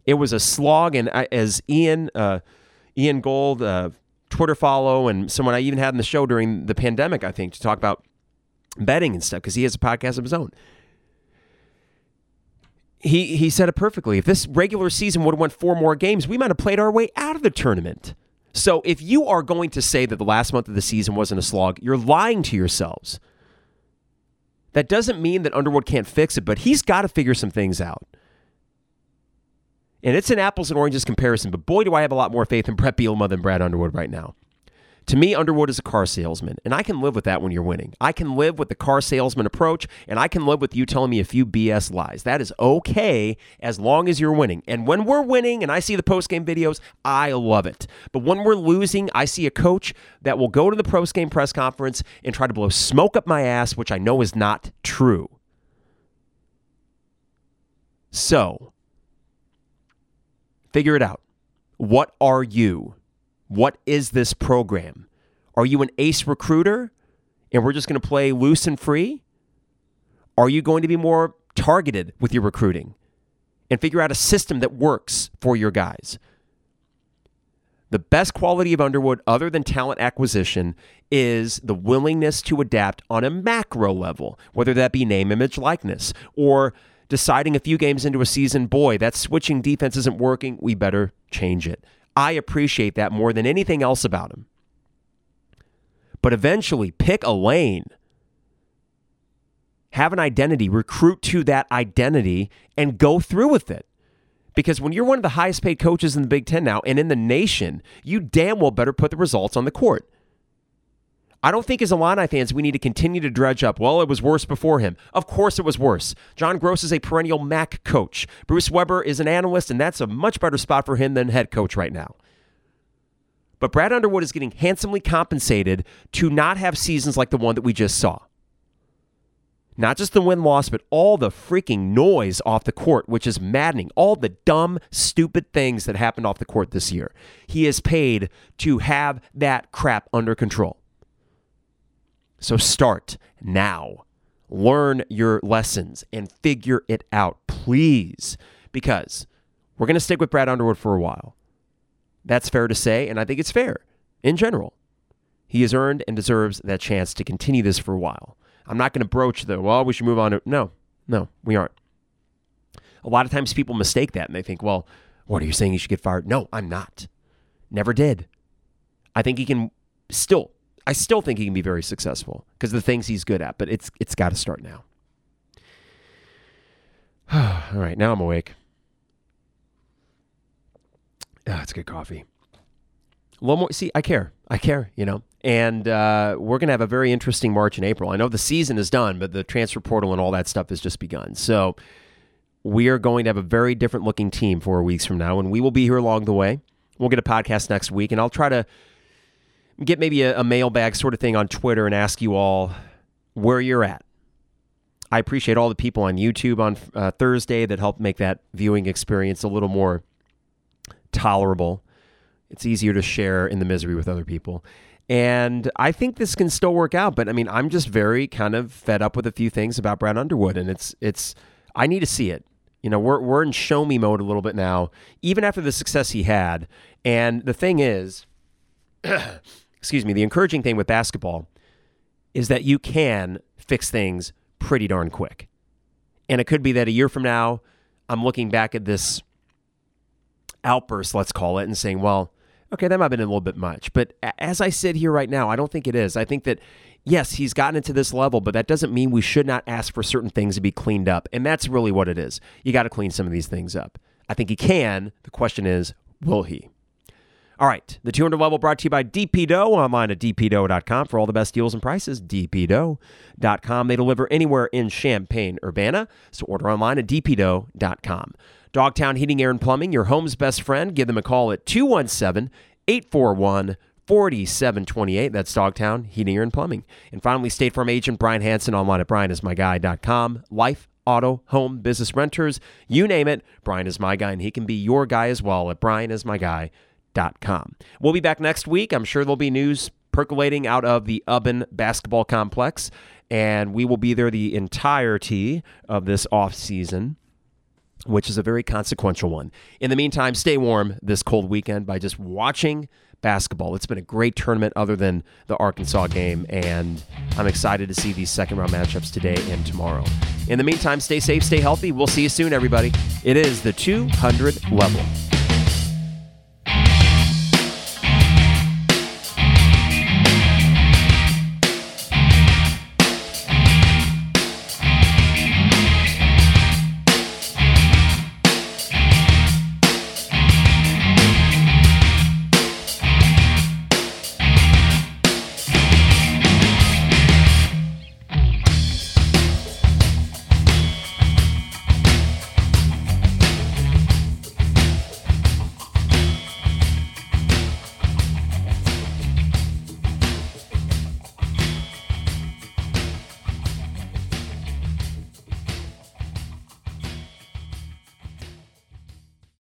[0.05, 0.95] It was a slog.
[0.95, 2.39] And as Ian, uh,
[2.98, 3.91] Ian Gold, uh,
[4.30, 7.54] Twitter follow, and someone I even had in the show during the pandemic, I think,
[7.54, 8.04] to talk about
[8.78, 10.52] betting and stuff, because he has a podcast of his own
[13.04, 14.18] he he said it perfectly.
[14.18, 16.91] If this regular season would have went four more games, we might have played our
[16.91, 18.16] way out of the tournament.
[18.54, 21.39] So if you are going to say that the last month of the season wasn't
[21.39, 23.20] a slog, you're lying to yourselves.
[24.72, 27.82] That doesn't mean that Underwood can't fix it, but he's got to figure some things
[27.82, 28.08] out.
[30.04, 32.45] And it's an apples and oranges comparison, but boy, do I have a lot more
[32.45, 34.36] faith in Brett Bielema than Brad Underwood right now.
[35.08, 37.62] To me, Underwood is a car salesman, and I can live with that when you're
[37.62, 37.93] winning.
[37.99, 41.10] I can live with the car salesman approach, and I can live with you telling
[41.10, 42.24] me a few BS lies.
[42.24, 44.64] That is okay as long as you're winning.
[44.66, 47.86] And when we're winning and I see the post-game videos, I love it.
[48.14, 51.51] But when we're losing, I see a coach that will go to the post-game press
[51.51, 55.30] conference and try to blow smoke up my ass, which I know is not true.
[58.10, 58.72] So,
[60.74, 61.21] figure it out.
[61.78, 62.95] What are you?
[63.47, 65.07] What is this program?
[65.55, 66.91] Are you an ace recruiter
[67.51, 69.21] and we're just going to play loose and free?
[70.38, 72.95] Are you going to be more targeted with your recruiting
[73.69, 76.17] and figure out a system that works for your guys?
[77.91, 80.76] The best quality of Underwood, other than talent acquisition,
[81.11, 86.11] is the willingness to adapt on a macro level, whether that be name, image, likeness,
[86.36, 86.74] or
[87.14, 90.57] deciding a few games into a season, boy, that switching defense isn't working.
[90.59, 91.86] We better change it.
[92.16, 94.47] I appreciate that more than anything else about him.
[96.24, 97.86] But eventually, pick a lane,
[99.91, 103.86] have an identity, recruit to that identity, and go through with it.
[104.55, 106.97] Because when you're one of the highest paid coaches in the Big Ten now and
[106.97, 110.09] in the nation, you damn well better put the results on the court.
[111.44, 113.78] I don't think as Illini fans we need to continue to dredge up.
[113.78, 114.96] Well, it was worse before him.
[115.14, 116.16] Of course it was worse.
[116.38, 118.26] John Groce is a perennial MAC coach.
[118.48, 121.52] Bruce Weber is an analyst, and that's a much better spot for him than head
[121.52, 122.16] coach right now.
[123.60, 127.62] But Brad Underwood is getting handsomely compensated to not have seasons like the one that
[127.62, 128.20] we just saw.
[129.76, 133.41] Not just the win loss, but all the freaking noise off the court, which is
[133.41, 133.89] maddening.
[133.96, 137.12] All the dumb, stupid things that happened off the court this year.
[137.48, 138.30] He is paid
[138.60, 140.78] to have that crap under control.
[142.44, 144.04] So start now.
[144.50, 148.38] Learn your lessons and figure it out, please,
[148.74, 149.26] because
[149.78, 151.38] we're going to stick with Brad Underwood for a while.
[152.26, 153.78] That's fair to say, and I think it's fair
[154.24, 154.74] in general.
[155.48, 158.36] He has earned and deserves that chance to continue this for a while.
[158.68, 160.72] I'm not going to broach the, well, we should move on to, no,
[161.08, 161.72] no, we aren't.
[163.06, 164.86] A lot of times people mistake that and they think, well,
[165.28, 165.72] what are you saying?
[165.72, 166.28] You should get fired?
[166.28, 167.08] No, I'm not.
[167.72, 168.28] Never did.
[169.16, 169.72] I think he can
[170.10, 170.52] still
[170.86, 173.69] I still think he can be very successful because the things he's good at, but
[173.69, 174.84] it's it's got to start now.
[177.31, 178.53] All right, now I'm awake.
[181.45, 182.25] it's good coffee.
[183.41, 183.71] A little more.
[183.71, 184.34] See, I care.
[184.49, 184.91] I care.
[184.95, 188.09] You know, and uh, we're going to have a very interesting March and April.
[188.09, 190.81] I know the season is done, but the transfer portal and all that stuff has
[190.81, 191.36] just begun.
[191.36, 191.75] So
[192.63, 195.51] we are going to have a very different looking team four weeks from now, and
[195.51, 196.61] we will be here along the way.
[196.97, 198.65] We'll get a podcast next week, and I'll try to
[199.84, 202.71] get maybe a, a mailbag sort of thing on Twitter and ask you all
[203.34, 204.03] where you're at.
[205.11, 208.88] I appreciate all the people on YouTube on uh, Thursday that helped make that viewing
[208.88, 210.03] experience a little more
[211.11, 211.84] tolerable.
[212.49, 214.63] It's easier to share in the misery with other people.
[215.09, 218.55] And I think this can still work out, but I mean, I'm just very kind
[218.55, 221.36] of fed up with a few things about Brad Underwood, and it's it's
[221.76, 222.45] I need to see it.
[222.82, 225.71] You know, we're we're in show me mode a little bit now, even after the
[225.71, 226.67] success he had.
[227.03, 228.26] And the thing is,
[229.84, 231.45] excuse me, the encouraging thing with basketball
[232.34, 235.49] is that you can fix things pretty darn quick.
[236.29, 237.59] And it could be that a year from now,
[238.07, 239.21] I'm looking back at this
[240.63, 242.31] outburst, let's call it, and saying, well,
[242.71, 243.91] okay, that might have been a little bit much.
[243.91, 246.15] But as I sit here right now, I don't think it is.
[246.15, 246.59] I think that,
[247.03, 250.01] yes, he's gotten into this level, but that doesn't mean we should not ask for
[250.01, 251.27] certain things to be cleaned up.
[251.34, 252.39] And that's really what it is.
[252.63, 253.99] You got to clean some of these things up.
[254.29, 255.11] I think he can.
[255.23, 256.69] The question is, will he?
[257.64, 261.18] All right, the 200 level brought to you by DP Dough online at dpdough.com for
[261.18, 262.22] all the best deals and prices.
[262.22, 263.88] dpdough.com.
[263.88, 268.34] They deliver anywhere in Champaign, Urbana, so order online at dpdough.com.
[268.74, 270.93] Dogtown Heating, Air, and Plumbing, your home's best friend.
[270.93, 272.51] Give them a call at 217
[272.89, 275.32] 841 4728.
[275.32, 276.84] That's Dogtown Heating, Air, and Plumbing.
[277.14, 280.43] And finally, State Farm agent Brian Hanson online at brianismyguy.com.
[280.51, 282.59] Life, auto, home, business renters,
[282.89, 283.41] you name it.
[283.64, 286.70] Brian is my guy, and he can be your guy as well at brianismyguy.com.
[287.99, 288.93] We'll be back next week.
[288.93, 292.91] I'm sure there'll be news percolating out of the Ubben basketball complex,
[293.30, 297.18] and we will be there the entirety of this off season.
[298.05, 299.49] Which is a very consequential one.
[299.80, 302.89] In the meantime, stay warm this cold weekend by just watching
[303.22, 303.76] basketball.
[303.76, 307.01] It's been a great tournament other than the Arkansas game, and
[307.38, 310.03] I'm excited to see these second round matchups today and tomorrow.
[310.49, 311.93] In the meantime, stay safe, stay healthy.
[311.93, 312.91] We'll see you soon, everybody.
[313.24, 315.01] It is the 200 level.